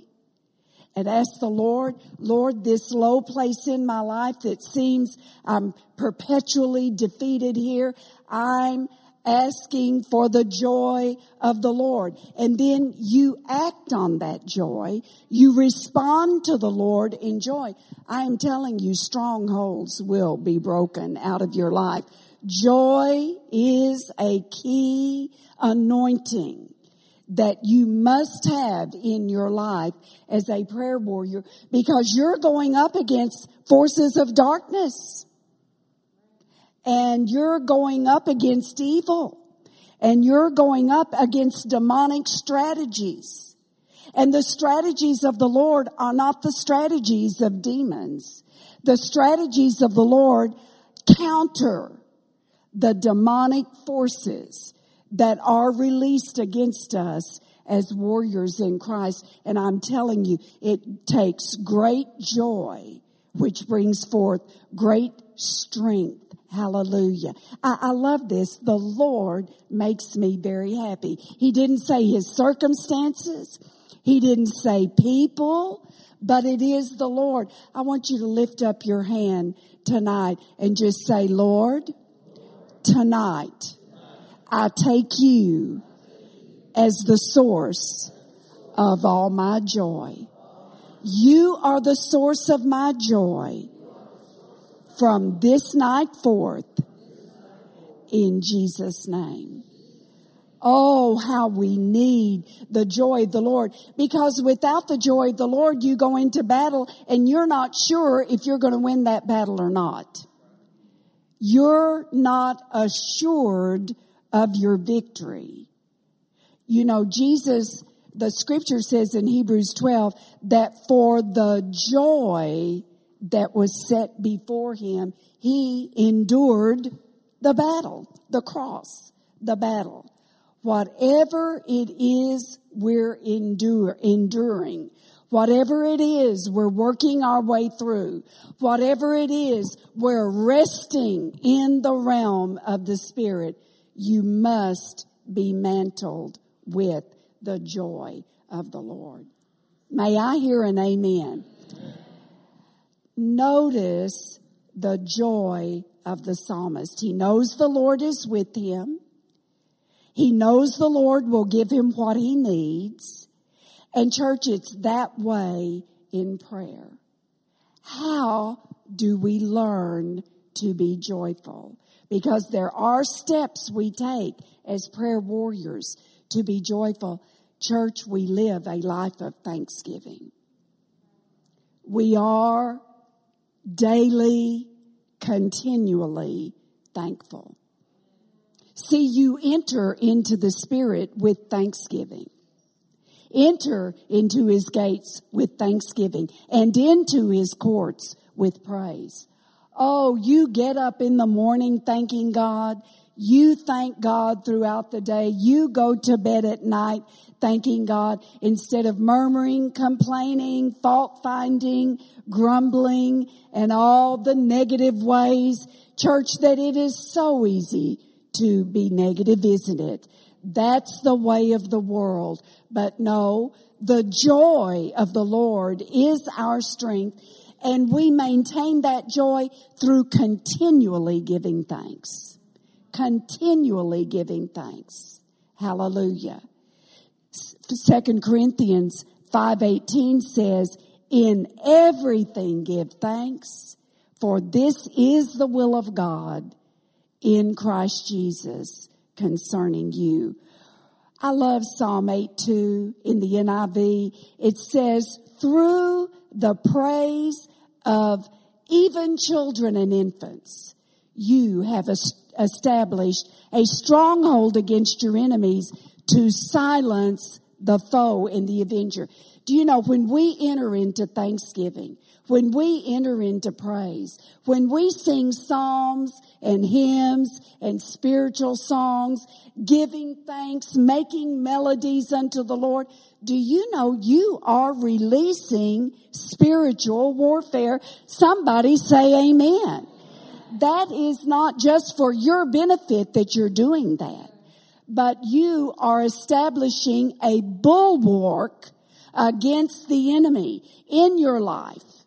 and 0.95 1.07
ask 1.07 1.39
the 1.39 1.49
Lord, 1.49 1.95
Lord, 2.19 2.63
this 2.63 2.91
low 2.91 3.21
place 3.21 3.67
in 3.67 3.85
my 3.85 3.99
life 3.99 4.39
that 4.43 4.63
seems 4.63 5.17
I'm 5.43 5.73
perpetually 5.97 6.89
defeated 6.89 7.55
here, 7.55 7.93
I'm 8.29 8.87
asking 9.25 10.03
for 10.03 10.29
the 10.29 10.43
joy 10.43 11.15
of 11.41 11.61
the 11.61 11.71
Lord. 11.71 12.15
And 12.37 12.57
then 12.57 12.93
you 12.97 13.37
act 13.49 13.91
on 13.91 14.19
that 14.19 14.45
joy. 14.45 15.01
You 15.29 15.57
respond 15.57 16.45
to 16.45 16.57
the 16.57 16.69
Lord 16.69 17.13
in 17.13 17.41
joy. 17.41 17.73
I 18.07 18.21
am 18.21 18.37
telling 18.37 18.79
you, 18.79 18.93
strongholds 18.93 20.01
will 20.01 20.37
be 20.37 20.59
broken 20.59 21.17
out 21.17 21.41
of 21.41 21.55
your 21.55 21.71
life. 21.71 22.05
Joy 22.45 23.31
is 23.51 24.11
a 24.19 24.41
key 24.61 25.31
anointing 25.59 26.74
that 27.29 27.57
you 27.63 27.87
must 27.87 28.47
have 28.47 28.89
in 28.93 29.29
your 29.29 29.49
life 29.49 29.93
as 30.29 30.49
a 30.49 30.63
prayer 30.65 30.99
warrior 30.99 31.43
because 31.71 32.13
you're 32.15 32.37
going 32.37 32.75
up 32.75 32.95
against 32.95 33.49
forces 33.67 34.15
of 34.17 34.35
darkness 34.35 35.25
and 36.85 37.27
you're 37.27 37.59
going 37.59 38.07
up 38.07 38.27
against 38.27 38.79
evil 38.79 39.39
and 39.99 40.23
you're 40.23 40.51
going 40.51 40.91
up 40.91 41.13
against 41.17 41.69
demonic 41.69 42.27
strategies. 42.27 43.55
And 44.13 44.33
the 44.33 44.43
strategies 44.43 45.23
of 45.23 45.39
the 45.39 45.47
Lord 45.47 45.89
are 45.97 46.13
not 46.13 46.41
the 46.41 46.51
strategies 46.51 47.41
of 47.41 47.61
demons. 47.61 48.43
The 48.83 48.97
strategies 48.97 49.81
of 49.81 49.95
the 49.95 50.03
Lord 50.03 50.51
counter 51.17 51.91
the 52.73 52.93
demonic 52.93 53.65
forces 53.85 54.73
that 55.11 55.37
are 55.41 55.71
released 55.71 56.39
against 56.39 56.93
us 56.93 57.39
as 57.67 57.93
warriors 57.93 58.59
in 58.59 58.79
Christ. 58.79 59.25
And 59.45 59.57
I'm 59.57 59.79
telling 59.79 60.25
you, 60.25 60.37
it 60.61 61.07
takes 61.07 61.55
great 61.55 62.07
joy, 62.19 63.01
which 63.33 63.67
brings 63.67 64.05
forth 64.05 64.41
great 64.75 65.13
strength. 65.35 66.21
Hallelujah. 66.51 67.33
I, 67.63 67.77
I, 67.81 67.91
love 67.91 68.29
this. 68.29 68.57
The 68.57 68.77
Lord 68.77 69.49
makes 69.69 70.15
me 70.15 70.37
very 70.37 70.75
happy. 70.75 71.15
He 71.15 71.51
didn't 71.51 71.79
say 71.79 72.05
his 72.05 72.33
circumstances. 72.33 73.59
He 74.03 74.19
didn't 74.19 74.53
say 74.53 74.87
people, 74.97 75.93
but 76.21 76.45
it 76.45 76.61
is 76.61 76.95
the 76.97 77.09
Lord. 77.09 77.49
I 77.73 77.81
want 77.81 78.09
you 78.09 78.19
to 78.19 78.27
lift 78.27 78.61
up 78.61 78.85
your 78.85 79.03
hand 79.03 79.55
tonight 79.85 80.37
and 80.57 80.77
just 80.77 81.05
say, 81.05 81.27
Lord, 81.27 81.83
tonight 82.83 83.75
I 84.57 84.69
take 84.69 85.19
you 85.19 85.83
as 86.77 87.03
the 87.05 87.17
source 87.17 88.09
of 88.77 89.03
all 89.03 89.29
my 89.29 89.59
joy. 89.59 90.15
You 91.03 91.57
are 91.61 91.81
the 91.81 91.93
source 91.93 92.47
of 92.47 92.63
my 92.63 92.93
joy 92.97 93.63
from 94.97 95.41
this 95.41 95.75
night 95.75 96.07
forth 96.23 96.79
in 98.13 98.39
Jesus' 98.41 99.09
name. 99.09 99.65
Oh, 100.61 101.17
how 101.17 101.49
we 101.49 101.75
need 101.75 102.45
the 102.71 102.85
joy 102.85 103.23
of 103.23 103.33
the 103.33 103.41
Lord. 103.41 103.73
Because 103.97 104.41
without 104.41 104.87
the 104.87 104.97
joy 104.97 105.31
of 105.31 105.37
the 105.37 105.49
Lord, 105.49 105.83
you 105.83 105.97
go 105.97 106.15
into 106.15 106.43
battle 106.43 106.89
and 107.09 107.27
you're 107.27 107.45
not 107.45 107.75
sure 107.75 108.25
if 108.29 108.45
you're 108.45 108.57
going 108.57 108.71
to 108.71 108.79
win 108.79 109.03
that 109.03 109.27
battle 109.27 109.59
or 109.59 109.69
not. 109.69 110.25
You're 111.41 112.07
not 112.13 112.61
assured 112.71 113.91
of 114.35 114.49
your 114.53 114.75
victory. 114.75 115.69
You 116.67 116.83
know, 116.83 117.05
Jesus, 117.09 117.85
the 118.13 118.29
scripture 118.29 118.81
says 118.81 119.15
in 119.15 119.27
Hebrews 119.27 119.73
12 119.79 120.13
that 120.49 120.73
for 120.89 121.21
the 121.21 121.63
joy 121.89 122.83
that 123.29 123.55
was 123.55 123.87
set 123.87 124.21
before 124.21 124.75
him, 124.75 125.13
he 125.39 125.89
endured 125.95 126.89
the 127.39 127.53
battle, 127.53 128.13
the 128.29 128.41
cross, 128.41 129.13
the 129.39 129.55
battle. 129.55 130.11
Whatever 130.61 131.61
it 131.65 131.89
is 131.97 132.59
we're 132.71 133.13
endure, 133.13 133.95
enduring, 134.03 134.89
whatever 135.29 135.85
it 135.85 136.01
is 136.01 136.49
we're 136.51 136.67
working 136.67 137.23
our 137.23 137.41
way 137.41 137.69
through, 137.79 138.23
whatever 138.59 139.15
it 139.15 139.31
is 139.31 139.77
we're 139.95 140.29
resting 140.29 141.39
in 141.41 141.81
the 141.81 141.95
realm 141.95 142.59
of 142.67 142.85
the 142.85 142.97
Spirit, 142.97 143.55
you 143.95 144.21
must 144.21 145.07
be 145.31 145.53
mantled 145.53 146.39
with 146.65 147.03
the 147.41 147.59
joy 147.59 148.23
of 148.49 148.71
the 148.71 148.81
Lord. 148.81 149.25
May 149.89 150.17
I 150.17 150.37
hear 150.37 150.63
an 150.63 150.77
amen? 150.77 151.45
amen? 151.71 151.93
Notice 153.15 154.39
the 154.75 154.97
joy 154.97 155.83
of 156.05 156.23
the 156.23 156.35
psalmist. 156.35 156.99
He 156.99 157.13
knows 157.13 157.55
the 157.57 157.67
Lord 157.67 158.01
is 158.01 158.27
with 158.27 158.55
him. 158.55 158.99
He 160.13 160.31
knows 160.31 160.77
the 160.77 160.89
Lord 160.89 161.27
will 161.27 161.45
give 161.45 161.71
him 161.71 161.91
what 161.91 162.17
he 162.17 162.35
needs. 162.35 163.27
And 163.93 164.11
church, 164.11 164.47
it's 164.47 164.75
that 164.81 165.17
way 165.17 165.83
in 166.11 166.37
prayer. 166.37 166.89
How 167.81 168.59
do 168.93 169.17
we 169.17 169.39
learn 169.39 170.23
to 170.55 170.73
be 170.73 170.97
joyful? 170.97 171.77
Because 172.09 172.49
there 172.51 172.71
are 172.71 173.03
steps 173.03 173.71
we 173.73 173.91
take 173.91 174.35
as 174.65 174.89
prayer 174.93 175.19
warriors 175.19 175.97
to 176.29 176.43
be 176.43 176.61
joyful. 176.61 177.23
Church, 177.61 178.05
we 178.07 178.27
live 178.27 178.67
a 178.67 178.75
life 178.75 179.21
of 179.21 179.33
thanksgiving. 179.43 180.31
We 181.87 182.15
are 182.15 182.81
daily, 183.73 184.67
continually 185.19 186.53
thankful. 186.93 187.57
See, 188.75 189.05
you 189.05 189.39
enter 189.41 189.95
into 189.99 190.35
the 190.35 190.51
Spirit 190.51 191.11
with 191.15 191.49
thanksgiving. 191.49 192.29
Enter 193.33 193.93
into 194.09 194.47
His 194.47 194.69
gates 194.69 195.21
with 195.31 195.57
thanksgiving 195.57 196.29
and 196.51 196.75
into 196.75 197.29
His 197.29 197.53
courts 197.53 198.15
with 198.35 198.63
praise. 198.63 199.27
Oh, 199.75 200.15
you 200.15 200.47
get 200.47 200.77
up 200.77 201.01
in 201.01 201.17
the 201.17 201.27
morning 201.27 201.81
thanking 201.85 202.31
God. 202.31 202.81
You 203.17 203.55
thank 203.55 203.99
God 203.99 204.45
throughout 204.45 204.91
the 204.91 205.01
day. 205.01 205.27
You 205.27 205.69
go 205.69 205.95
to 205.95 206.17
bed 206.17 206.45
at 206.45 206.63
night 206.63 207.01
thanking 207.41 207.85
God 207.85 208.23
instead 208.41 208.85
of 208.85 208.99
murmuring, 208.99 209.71
complaining, 209.71 210.75
fault 210.81 211.19
finding, 211.23 211.99
grumbling, 212.29 213.29
and 213.53 213.71
all 213.71 214.17
the 214.17 214.35
negative 214.35 214.95
ways. 214.95 215.65
Church, 215.97 216.27
that 216.41 216.59
it 216.59 216.75
is 216.75 217.13
so 217.13 217.45
easy 217.45 217.99
to 218.33 218.65
be 218.65 218.89
negative, 218.89 219.45
isn't 219.45 219.79
it? 219.79 220.07
That's 220.43 221.01
the 221.01 221.15
way 221.15 221.53
of 221.53 221.69
the 221.69 221.79
world. 221.79 222.45
But 222.69 222.99
no, 222.99 223.55
the 223.81 224.03
joy 224.03 224.91
of 224.95 225.13
the 225.13 225.23
Lord 225.23 225.81
is 225.93 226.27
our 226.37 226.61
strength 226.61 227.21
And 227.65 227.91
we 227.91 228.11
maintain 228.11 228.81
that 228.81 229.09
joy 229.09 229.47
through 229.81 230.03
continually 230.05 231.19
giving 231.19 231.63
thanks. 231.63 232.37
Continually 232.93 234.05
giving 234.05 234.47
thanks. 234.47 235.19
Hallelujah. 235.55 236.43
Second 237.31 238.21
Corinthians 238.21 239.03
5:18 239.33 240.21
says, 240.21 240.77
"In 241.09 241.47
everything 241.65 242.63
give 242.63 242.93
thanks, 243.01 243.77
for 244.21 244.39
this 244.39 244.87
is 244.95 245.33
the 245.33 245.47
will 245.47 245.75
of 245.75 245.95
God 245.95 246.53
in 247.19 247.55
Christ 247.55 248.07
Jesus 248.07 248.89
concerning 249.15 249.91
you." 249.91 250.35
I 251.19 251.31
love 251.31 251.63
Psalm 251.65 252.09
8:2 252.09 252.93
in 253.03 253.21
the 253.21 253.37
NIV. 253.37 254.11
It 254.37 254.59
says, 254.59 255.17
through 255.39 256.09
the 256.31 256.53
praise 256.53 257.47
of 257.85 258.27
even 258.69 259.17
children 259.17 259.75
and 259.75 259.93
infants, 259.93 260.75
you 261.13 261.61
have 261.61 261.87
established 262.37 263.29
a 263.53 263.63
stronghold 263.63 264.57
against 264.57 265.01
your 265.01 265.17
enemies 265.17 265.71
to 266.07 266.29
silence 266.29 267.39
the 267.59 267.79
foe 267.79 268.27
and 268.27 268.47
the 268.47 268.61
avenger. 268.61 269.07
Do 269.45 269.53
you 269.53 269.65
know 269.65 269.81
when 269.81 270.09
we 270.09 270.35
enter 270.41 270.75
into 270.75 271.05
Thanksgiving, 271.05 271.97
when 272.27 272.51
we 272.51 272.83
enter 272.87 273.21
into 273.21 273.51
praise, 273.51 274.17
when 274.45 274.69
we 274.69 274.89
sing 274.89 275.31
psalms 275.31 276.11
and 276.41 276.65
hymns 276.65 277.39
and 277.61 277.81
spiritual 277.81 278.55
songs, 278.55 279.25
giving 279.63 280.15
thanks, 280.25 280.75
making 280.75 281.43
melodies 281.43 282.11
unto 282.11 282.43
the 282.43 282.55
Lord, 282.55 282.87
do 283.23 283.35
you 283.35 283.69
know 283.71 283.97
you 283.99 284.39
are 284.43 284.73
releasing 284.73 285.91
spiritual 286.11 287.13
warfare? 287.13 287.79
Somebody 288.07 288.77
say 288.77 289.29
amen. 289.29 289.87
That 290.59 290.91
is 290.91 291.25
not 291.25 291.59
just 291.59 291.97
for 291.97 292.13
your 292.13 292.45
benefit 292.45 293.13
that 293.13 293.35
you're 293.35 293.49
doing 293.49 293.97
that, 293.97 294.31
but 294.87 295.17
you 295.23 295.73
are 295.77 296.03
establishing 296.03 297.17
a 297.21 297.41
bulwark 297.41 298.69
against 299.13 299.89
the 299.89 300.15
enemy 300.15 300.63
in 300.89 301.17
your 301.17 301.39
life. 301.39 302.04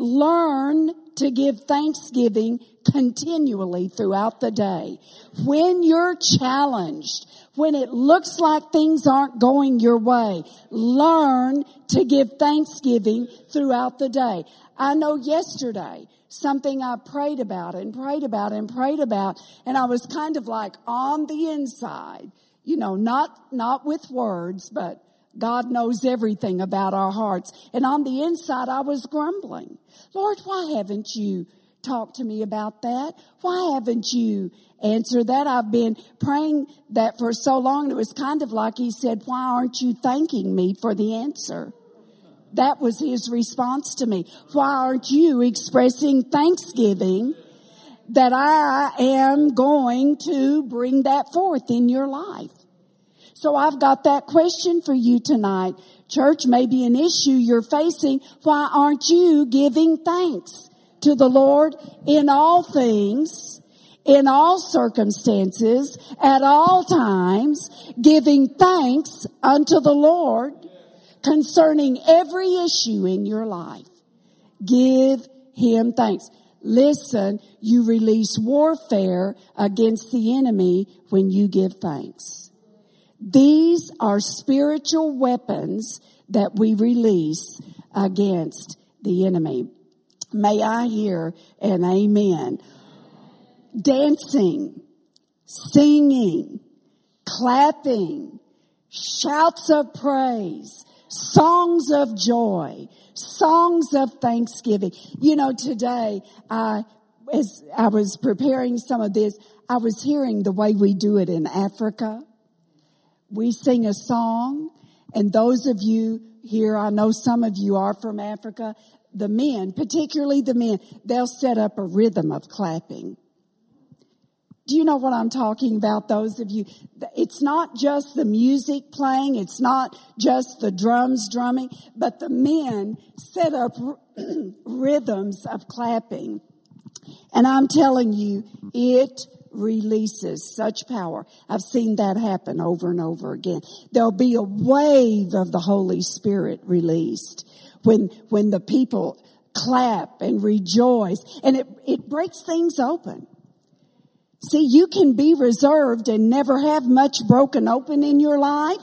Learn 0.00 0.92
to 1.16 1.30
give 1.30 1.60
thanksgiving 1.68 2.58
continually 2.90 3.88
throughout 3.88 4.40
the 4.40 4.50
day. 4.50 4.98
When 5.44 5.82
you're 5.82 6.16
challenged, 6.38 7.26
when 7.54 7.74
it 7.74 7.90
looks 7.90 8.38
like 8.38 8.72
things 8.72 9.06
aren't 9.06 9.38
going 9.38 9.78
your 9.78 9.98
way, 9.98 10.42
learn 10.70 11.64
to 11.88 12.04
give 12.06 12.38
thanksgiving 12.38 13.28
throughout 13.52 13.98
the 13.98 14.08
day. 14.08 14.44
I 14.78 14.94
know 14.94 15.16
yesterday, 15.16 16.06
something 16.28 16.82
I 16.82 16.96
prayed 16.96 17.40
about 17.40 17.74
and 17.74 17.92
prayed 17.92 18.22
about 18.22 18.52
and 18.52 18.74
prayed 18.74 19.00
about, 19.00 19.38
and 19.66 19.76
I 19.76 19.84
was 19.84 20.06
kind 20.06 20.38
of 20.38 20.48
like 20.48 20.76
on 20.86 21.26
the 21.26 21.50
inside, 21.50 22.32
you 22.64 22.78
know, 22.78 22.96
not, 22.96 23.36
not 23.52 23.84
with 23.84 24.08
words, 24.10 24.70
but 24.70 25.04
God 25.38 25.70
knows 25.70 26.04
everything 26.04 26.60
about 26.60 26.94
our 26.94 27.12
hearts. 27.12 27.52
And 27.72 27.86
on 27.86 28.04
the 28.04 28.22
inside, 28.22 28.68
I 28.68 28.80
was 28.80 29.06
grumbling. 29.06 29.78
Lord, 30.12 30.38
why 30.44 30.74
haven't 30.76 31.14
you 31.14 31.46
talked 31.82 32.16
to 32.16 32.24
me 32.24 32.42
about 32.42 32.82
that? 32.82 33.14
Why 33.40 33.74
haven't 33.74 34.06
you 34.12 34.50
answered 34.82 35.28
that? 35.28 35.46
I've 35.46 35.70
been 35.70 35.96
praying 36.20 36.66
that 36.90 37.18
for 37.18 37.32
so 37.32 37.58
long. 37.58 37.90
It 37.90 37.94
was 37.94 38.12
kind 38.12 38.42
of 38.42 38.52
like 38.52 38.76
he 38.78 38.90
said, 38.90 39.22
why 39.24 39.42
aren't 39.42 39.80
you 39.80 39.94
thanking 39.94 40.54
me 40.54 40.74
for 40.80 40.94
the 40.94 41.14
answer? 41.14 41.72
That 42.54 42.80
was 42.80 42.98
his 42.98 43.30
response 43.30 43.94
to 43.96 44.06
me. 44.06 44.26
Why 44.52 44.68
aren't 44.68 45.10
you 45.10 45.40
expressing 45.40 46.24
thanksgiving 46.24 47.34
that 48.08 48.32
I 48.32 48.90
am 48.98 49.54
going 49.54 50.16
to 50.26 50.64
bring 50.64 51.04
that 51.04 51.26
forth 51.32 51.70
in 51.70 51.88
your 51.88 52.08
life? 52.08 52.50
So 53.40 53.56
I've 53.56 53.80
got 53.80 54.04
that 54.04 54.26
question 54.26 54.82
for 54.82 54.92
you 54.92 55.18
tonight. 55.18 55.72
Church 56.10 56.44
may 56.44 56.66
be 56.66 56.84
an 56.84 56.94
issue 56.94 57.30
you're 57.30 57.62
facing. 57.62 58.20
Why 58.42 58.68
aren't 58.70 59.04
you 59.08 59.46
giving 59.46 59.96
thanks 60.04 60.68
to 61.00 61.14
the 61.14 61.30
Lord 61.30 61.74
in 62.06 62.28
all 62.28 62.62
things, 62.62 63.62
in 64.04 64.28
all 64.28 64.60
circumstances, 64.60 65.96
at 66.22 66.42
all 66.42 66.84
times, 66.84 67.70
giving 67.98 68.46
thanks 68.58 69.26
unto 69.42 69.80
the 69.80 69.94
Lord 69.94 70.52
concerning 71.24 71.98
every 72.06 72.56
issue 72.56 73.06
in 73.06 73.24
your 73.24 73.46
life? 73.46 73.88
Give 74.62 75.26
him 75.56 75.94
thanks. 75.94 76.28
Listen, 76.60 77.38
you 77.62 77.86
release 77.86 78.36
warfare 78.38 79.34
against 79.56 80.12
the 80.12 80.36
enemy 80.36 80.88
when 81.08 81.30
you 81.30 81.48
give 81.48 81.76
thanks. 81.80 82.49
These 83.20 83.92
are 84.00 84.18
spiritual 84.18 85.18
weapons 85.18 86.00
that 86.30 86.52
we 86.54 86.74
release 86.74 87.60
against 87.94 88.78
the 89.02 89.26
enemy. 89.26 89.68
May 90.32 90.62
I 90.62 90.86
hear 90.86 91.34
an 91.60 91.84
amen. 91.84 92.58
Dancing, 93.78 94.80
singing, 95.44 96.60
clapping, 97.26 98.40
shouts 98.88 99.70
of 99.70 99.92
praise, 99.94 100.84
songs 101.08 101.90
of 101.92 102.16
joy, 102.16 102.86
songs 103.14 103.92
of 103.94 104.14
thanksgiving. 104.20 104.92
You 105.20 105.36
know, 105.36 105.52
today, 105.52 106.22
I, 106.48 106.84
as 107.32 107.62
I 107.76 107.88
was 107.88 108.16
preparing 108.16 108.78
some 108.78 109.00
of 109.00 109.12
this, 109.12 109.36
I 109.68 109.76
was 109.76 110.02
hearing 110.02 110.42
the 110.42 110.52
way 110.52 110.74
we 110.74 110.94
do 110.94 111.18
it 111.18 111.28
in 111.28 111.46
Africa 111.46 112.22
we 113.30 113.52
sing 113.52 113.86
a 113.86 113.94
song, 113.94 114.70
and 115.14 115.32
those 115.32 115.66
of 115.66 115.78
you 115.80 116.20
here, 116.42 116.76
I 116.76 116.90
know 116.90 117.10
some 117.12 117.44
of 117.44 117.54
you 117.56 117.76
are 117.76 117.94
from 117.94 118.18
Africa, 118.18 118.74
the 119.12 119.28
men, 119.28 119.72
particularly 119.72 120.40
the 120.40 120.54
men, 120.54 120.78
they'll 121.04 121.26
set 121.26 121.58
up 121.58 121.78
a 121.78 121.82
rhythm 121.82 122.32
of 122.32 122.48
clapping. 122.48 123.16
Do 124.66 124.76
you 124.76 124.84
know 124.84 124.96
what 124.96 125.12
I'm 125.12 125.30
talking 125.30 125.76
about, 125.76 126.06
those 126.06 126.38
of 126.38 126.48
you? 126.48 126.64
It's 127.16 127.42
not 127.42 127.74
just 127.74 128.14
the 128.14 128.24
music 128.24 128.92
playing, 128.92 129.34
it's 129.34 129.60
not 129.60 129.96
just 130.18 130.60
the 130.60 130.70
drums 130.70 131.28
drumming, 131.30 131.70
but 131.96 132.20
the 132.20 132.28
men 132.28 132.96
set 133.16 133.52
up 133.52 133.72
rhythms 134.64 135.44
of 135.44 135.66
clapping. 135.66 136.40
And 137.34 137.48
I'm 137.48 137.66
telling 137.66 138.12
you, 138.12 138.44
it 138.72 139.26
releases 139.52 140.54
such 140.54 140.86
power. 140.88 141.26
I've 141.48 141.62
seen 141.62 141.96
that 141.96 142.16
happen 142.16 142.60
over 142.60 142.90
and 142.90 143.00
over 143.00 143.32
again. 143.32 143.60
There'll 143.92 144.12
be 144.12 144.34
a 144.34 144.42
wave 144.42 145.34
of 145.34 145.52
the 145.52 145.60
Holy 145.60 146.02
Spirit 146.02 146.60
released 146.64 147.48
when, 147.82 148.08
when 148.28 148.50
the 148.50 148.60
people 148.60 149.22
clap 149.54 150.20
and 150.20 150.42
rejoice 150.42 151.18
and 151.42 151.56
it, 151.56 151.66
it 151.86 152.08
breaks 152.08 152.42
things 152.42 152.78
open. 152.78 153.26
See, 154.42 154.66
you 154.70 154.86
can 154.86 155.16
be 155.16 155.34
reserved 155.34 156.08
and 156.08 156.30
never 156.30 156.58
have 156.58 156.86
much 156.86 157.18
broken 157.28 157.68
open 157.68 158.02
in 158.02 158.20
your 158.20 158.38
life 158.38 158.80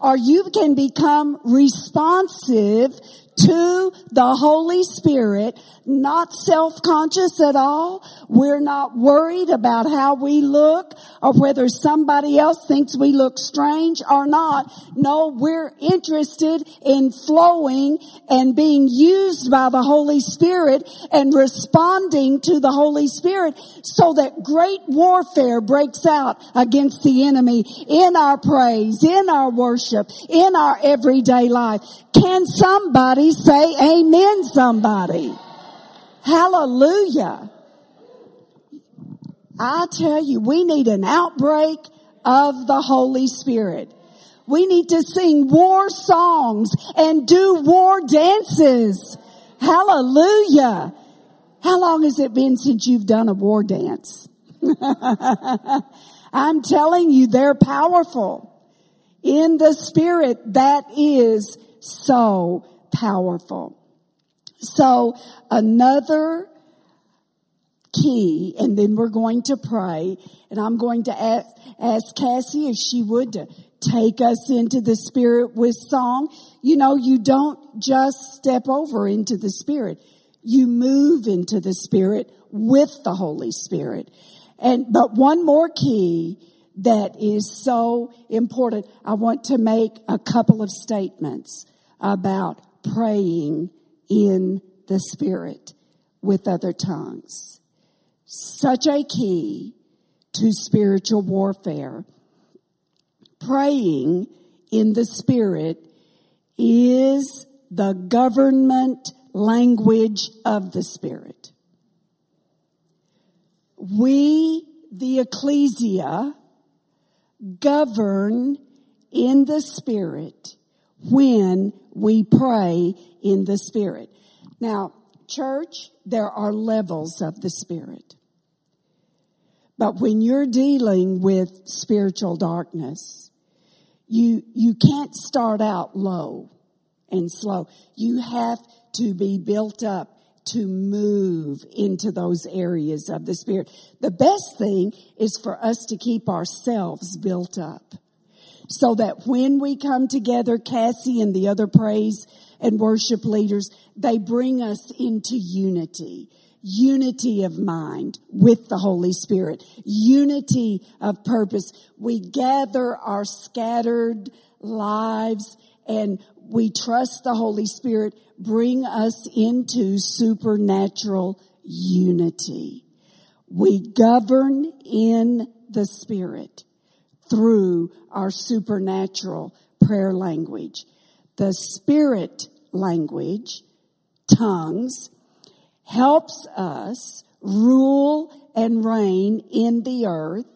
or 0.00 0.16
you 0.16 0.50
can 0.52 0.74
become 0.74 1.38
responsive 1.44 2.92
to 3.36 3.92
the 4.10 4.36
Holy 4.36 4.82
Spirit, 4.84 5.58
not 5.86 6.32
self-conscious 6.32 7.40
at 7.40 7.56
all. 7.56 8.02
We're 8.28 8.60
not 8.60 8.96
worried 8.96 9.50
about 9.50 9.88
how 9.88 10.14
we 10.14 10.40
look 10.40 10.94
or 11.22 11.32
whether 11.32 11.68
somebody 11.68 12.38
else 12.38 12.64
thinks 12.66 12.96
we 12.96 13.12
look 13.12 13.38
strange 13.38 14.02
or 14.08 14.26
not. 14.26 14.72
No, 14.94 15.28
we're 15.28 15.72
interested 15.80 16.66
in 16.84 17.12
flowing 17.12 17.98
and 18.28 18.54
being 18.54 18.88
used 18.90 19.50
by 19.50 19.68
the 19.68 19.82
Holy 19.82 20.20
Spirit 20.20 20.88
and 21.12 21.34
responding 21.34 22.40
to 22.42 22.60
the 22.60 22.72
Holy 22.72 23.08
Spirit 23.08 23.58
so 23.82 24.14
that 24.14 24.42
great 24.42 24.80
warfare 24.86 25.60
breaks 25.60 26.06
out 26.06 26.42
against 26.54 27.02
the 27.02 27.26
enemy 27.26 27.64
in 27.88 28.16
our 28.16 28.38
praise, 28.38 29.02
in 29.02 29.28
our 29.28 29.50
worship, 29.50 30.08
in 30.28 30.54
our 30.56 30.78
everyday 30.82 31.48
life. 31.48 31.80
Can 32.14 32.46
say 33.32 33.74
amen 33.80 34.44
somebody? 34.44 35.34
Hallelujah. 36.22 37.50
I 39.58 39.86
tell 39.90 40.24
you, 40.24 40.40
we 40.40 40.64
need 40.64 40.88
an 40.88 41.04
outbreak 41.04 41.78
of 42.24 42.66
the 42.66 42.80
Holy 42.80 43.26
Spirit. 43.26 43.92
We 44.46 44.66
need 44.66 44.88
to 44.90 45.02
sing 45.02 45.48
war 45.48 45.88
songs 45.88 46.70
and 46.96 47.26
do 47.26 47.62
war 47.62 48.00
dances. 48.00 49.16
Hallelujah. 49.60 50.94
How 51.62 51.80
long 51.80 52.02
has 52.02 52.18
it 52.18 52.34
been 52.34 52.56
since 52.56 52.86
you've 52.86 53.06
done 53.06 53.28
a 53.28 53.32
war 53.32 53.62
dance? 53.62 54.28
I'm 56.32 56.62
telling 56.62 57.10
you, 57.10 57.26
they're 57.26 57.54
powerful. 57.54 58.50
In 59.22 59.56
the 59.56 59.72
spirit, 59.72 60.38
that 60.52 60.84
is 60.96 61.56
so 61.80 62.73
powerful. 62.94 63.78
So 64.58 65.16
another 65.50 66.48
key, 67.92 68.54
and 68.58 68.78
then 68.78 68.96
we're 68.96 69.08
going 69.08 69.42
to 69.44 69.56
pray, 69.56 70.16
and 70.50 70.58
I'm 70.58 70.78
going 70.78 71.04
to 71.04 71.12
ask, 71.12 71.46
ask 71.80 72.16
Cassie 72.16 72.68
if 72.68 72.76
she 72.76 73.02
would 73.02 73.32
to 73.34 73.46
take 73.80 74.20
us 74.20 74.50
into 74.50 74.80
the 74.80 74.96
Spirit 74.96 75.54
with 75.54 75.74
song. 75.74 76.34
You 76.62 76.76
know, 76.76 76.96
you 76.96 77.18
don't 77.18 77.80
just 77.80 78.18
step 78.34 78.68
over 78.68 79.06
into 79.06 79.36
the 79.36 79.50
Spirit. 79.50 79.98
You 80.42 80.66
move 80.66 81.26
into 81.26 81.60
the 81.60 81.74
Spirit 81.74 82.30
with 82.50 82.90
the 83.04 83.14
Holy 83.14 83.50
Spirit. 83.50 84.10
And, 84.58 84.86
but 84.92 85.14
one 85.14 85.44
more 85.44 85.68
key 85.68 86.38
that 86.78 87.16
is 87.20 87.62
so 87.62 88.12
important. 88.28 88.86
I 89.04 89.14
want 89.14 89.44
to 89.44 89.58
make 89.58 89.92
a 90.08 90.18
couple 90.18 90.62
of 90.62 90.70
statements 90.70 91.66
about 92.00 92.60
praying 92.92 93.70
in 94.08 94.60
the 94.86 95.00
Spirit 95.00 95.72
with 96.22 96.46
other 96.46 96.72
tongues. 96.72 97.60
Such 98.26 98.86
a 98.86 99.04
key 99.04 99.74
to 100.34 100.52
spiritual 100.52 101.22
warfare. 101.22 102.04
Praying 103.40 104.26
in 104.70 104.92
the 104.92 105.04
Spirit 105.04 105.78
is 106.58 107.46
the 107.70 107.92
government 107.92 109.12
language 109.32 110.30
of 110.44 110.72
the 110.72 110.82
Spirit. 110.82 111.52
We, 113.76 114.66
the 114.90 115.20
ecclesia, 115.20 116.34
govern 117.60 118.56
in 119.10 119.44
the 119.44 119.60
Spirit 119.60 120.56
when 121.10 121.72
we 121.92 122.24
pray 122.24 122.94
in 123.22 123.44
the 123.44 123.58
Spirit. 123.58 124.10
Now, 124.60 124.92
church, 125.28 125.90
there 126.04 126.30
are 126.30 126.52
levels 126.52 127.22
of 127.22 127.40
the 127.40 127.50
Spirit. 127.50 128.14
But 129.76 129.96
when 129.96 130.20
you're 130.20 130.46
dealing 130.46 131.20
with 131.20 131.62
spiritual 131.64 132.36
darkness, 132.36 133.30
you, 134.06 134.42
you 134.54 134.74
can't 134.74 135.14
start 135.14 135.60
out 135.60 135.96
low 135.96 136.50
and 137.10 137.30
slow. 137.30 137.68
You 137.96 138.20
have 138.20 138.58
to 138.94 139.14
be 139.14 139.38
built 139.38 139.82
up 139.82 140.10
to 140.46 140.66
move 140.66 141.64
into 141.74 142.12
those 142.12 142.46
areas 142.46 143.08
of 143.08 143.24
the 143.26 143.34
Spirit. 143.34 143.70
The 144.00 144.10
best 144.10 144.58
thing 144.58 144.92
is 145.18 145.40
for 145.42 145.62
us 145.64 145.86
to 145.88 145.96
keep 145.96 146.28
ourselves 146.28 147.16
built 147.16 147.58
up 147.58 147.94
so 148.68 148.94
that 148.94 149.26
when 149.26 149.60
we 149.60 149.76
come 149.76 150.08
together, 150.08 150.58
Cassie 150.58 151.20
and 151.20 151.34
the 151.34 151.48
other 151.48 151.66
praise 151.66 152.26
and 152.60 152.78
worship 152.78 153.24
leaders, 153.24 153.70
they 153.96 154.18
bring 154.18 154.62
us 154.62 154.90
into 154.98 155.36
unity. 155.36 156.28
Unity 156.62 157.44
of 157.44 157.58
mind 157.58 158.18
with 158.30 158.68
the 158.68 158.78
Holy 158.78 159.12
Spirit. 159.12 159.62
Unity 159.84 160.80
of 161.00 161.22
purpose. 161.24 161.72
We 161.98 162.20
gather 162.20 162.96
our 162.96 163.24
scattered 163.24 164.30
lives 164.60 165.58
and 165.86 166.18
we 166.48 166.70
trust 166.70 167.24
the 167.24 167.34
Holy 167.34 167.66
Spirit 167.66 168.14
bring 168.38 168.84
us 168.84 169.28
into 169.34 169.98
supernatural 169.98 171.40
unity. 171.62 172.84
We 173.48 173.80
govern 173.80 174.72
in 174.84 175.52
the 175.68 175.86
Spirit 175.86 176.64
through 177.34 177.90
our 178.10 178.30
supernatural 178.30 179.54
prayer 179.84 180.12
language. 180.12 180.84
The 181.36 181.52
Spirit 181.52 182.44
language, 182.70 183.62
tongues, 184.38 185.10
helps 185.84 186.46
us 186.56 187.24
rule 187.40 188.52
and 188.54 188.84
reign 188.84 189.42
in 189.50 189.82
the 189.82 190.06
earth 190.06 190.46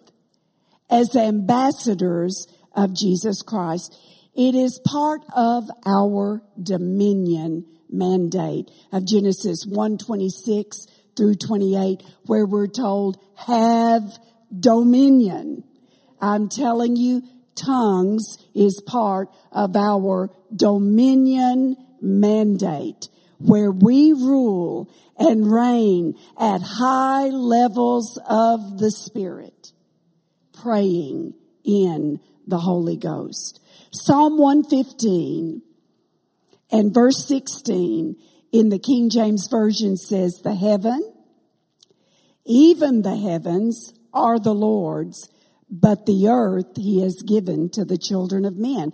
as 0.88 1.16
ambassadors 1.16 2.46
of 2.74 2.94
Jesus 2.94 3.42
Christ. 3.42 3.98
It 4.34 4.54
is 4.54 4.80
part 4.86 5.22
of 5.34 5.64
our 5.84 6.42
dominion 6.62 7.66
mandate 7.90 8.70
of 8.92 9.04
Genesis 9.04 9.66
126 9.66 10.86
through 11.16 11.34
28 11.34 12.02
where 12.26 12.46
we're 12.46 12.68
told 12.68 13.18
have 13.34 14.04
dominion. 14.56 15.64
I'm 16.20 16.48
telling 16.48 16.96
you, 16.96 17.22
tongues 17.54 18.38
is 18.54 18.82
part 18.86 19.28
of 19.52 19.76
our 19.76 20.30
dominion 20.54 21.76
mandate 22.00 23.08
where 23.38 23.70
we 23.70 24.12
rule 24.12 24.90
and 25.18 25.50
reign 25.50 26.14
at 26.38 26.60
high 26.62 27.28
levels 27.28 28.18
of 28.28 28.78
the 28.78 28.90
Spirit, 28.90 29.72
praying 30.52 31.34
in 31.64 32.20
the 32.46 32.58
Holy 32.58 32.96
Ghost. 32.96 33.60
Psalm 33.90 34.38
115 34.38 35.62
and 36.70 36.94
verse 36.94 37.26
16 37.26 38.16
in 38.52 38.68
the 38.68 38.78
King 38.78 39.10
James 39.10 39.48
Version 39.50 39.96
says, 39.96 40.40
the 40.42 40.54
heaven, 40.54 41.14
even 42.44 43.02
the 43.02 43.16
heavens 43.16 43.92
are 44.12 44.38
the 44.38 44.54
Lord's, 44.54 45.28
but 45.70 46.06
the 46.06 46.28
earth 46.28 46.76
he 46.76 47.02
has 47.02 47.22
given 47.22 47.68
to 47.70 47.84
the 47.84 47.98
children 47.98 48.44
of 48.44 48.56
men. 48.56 48.92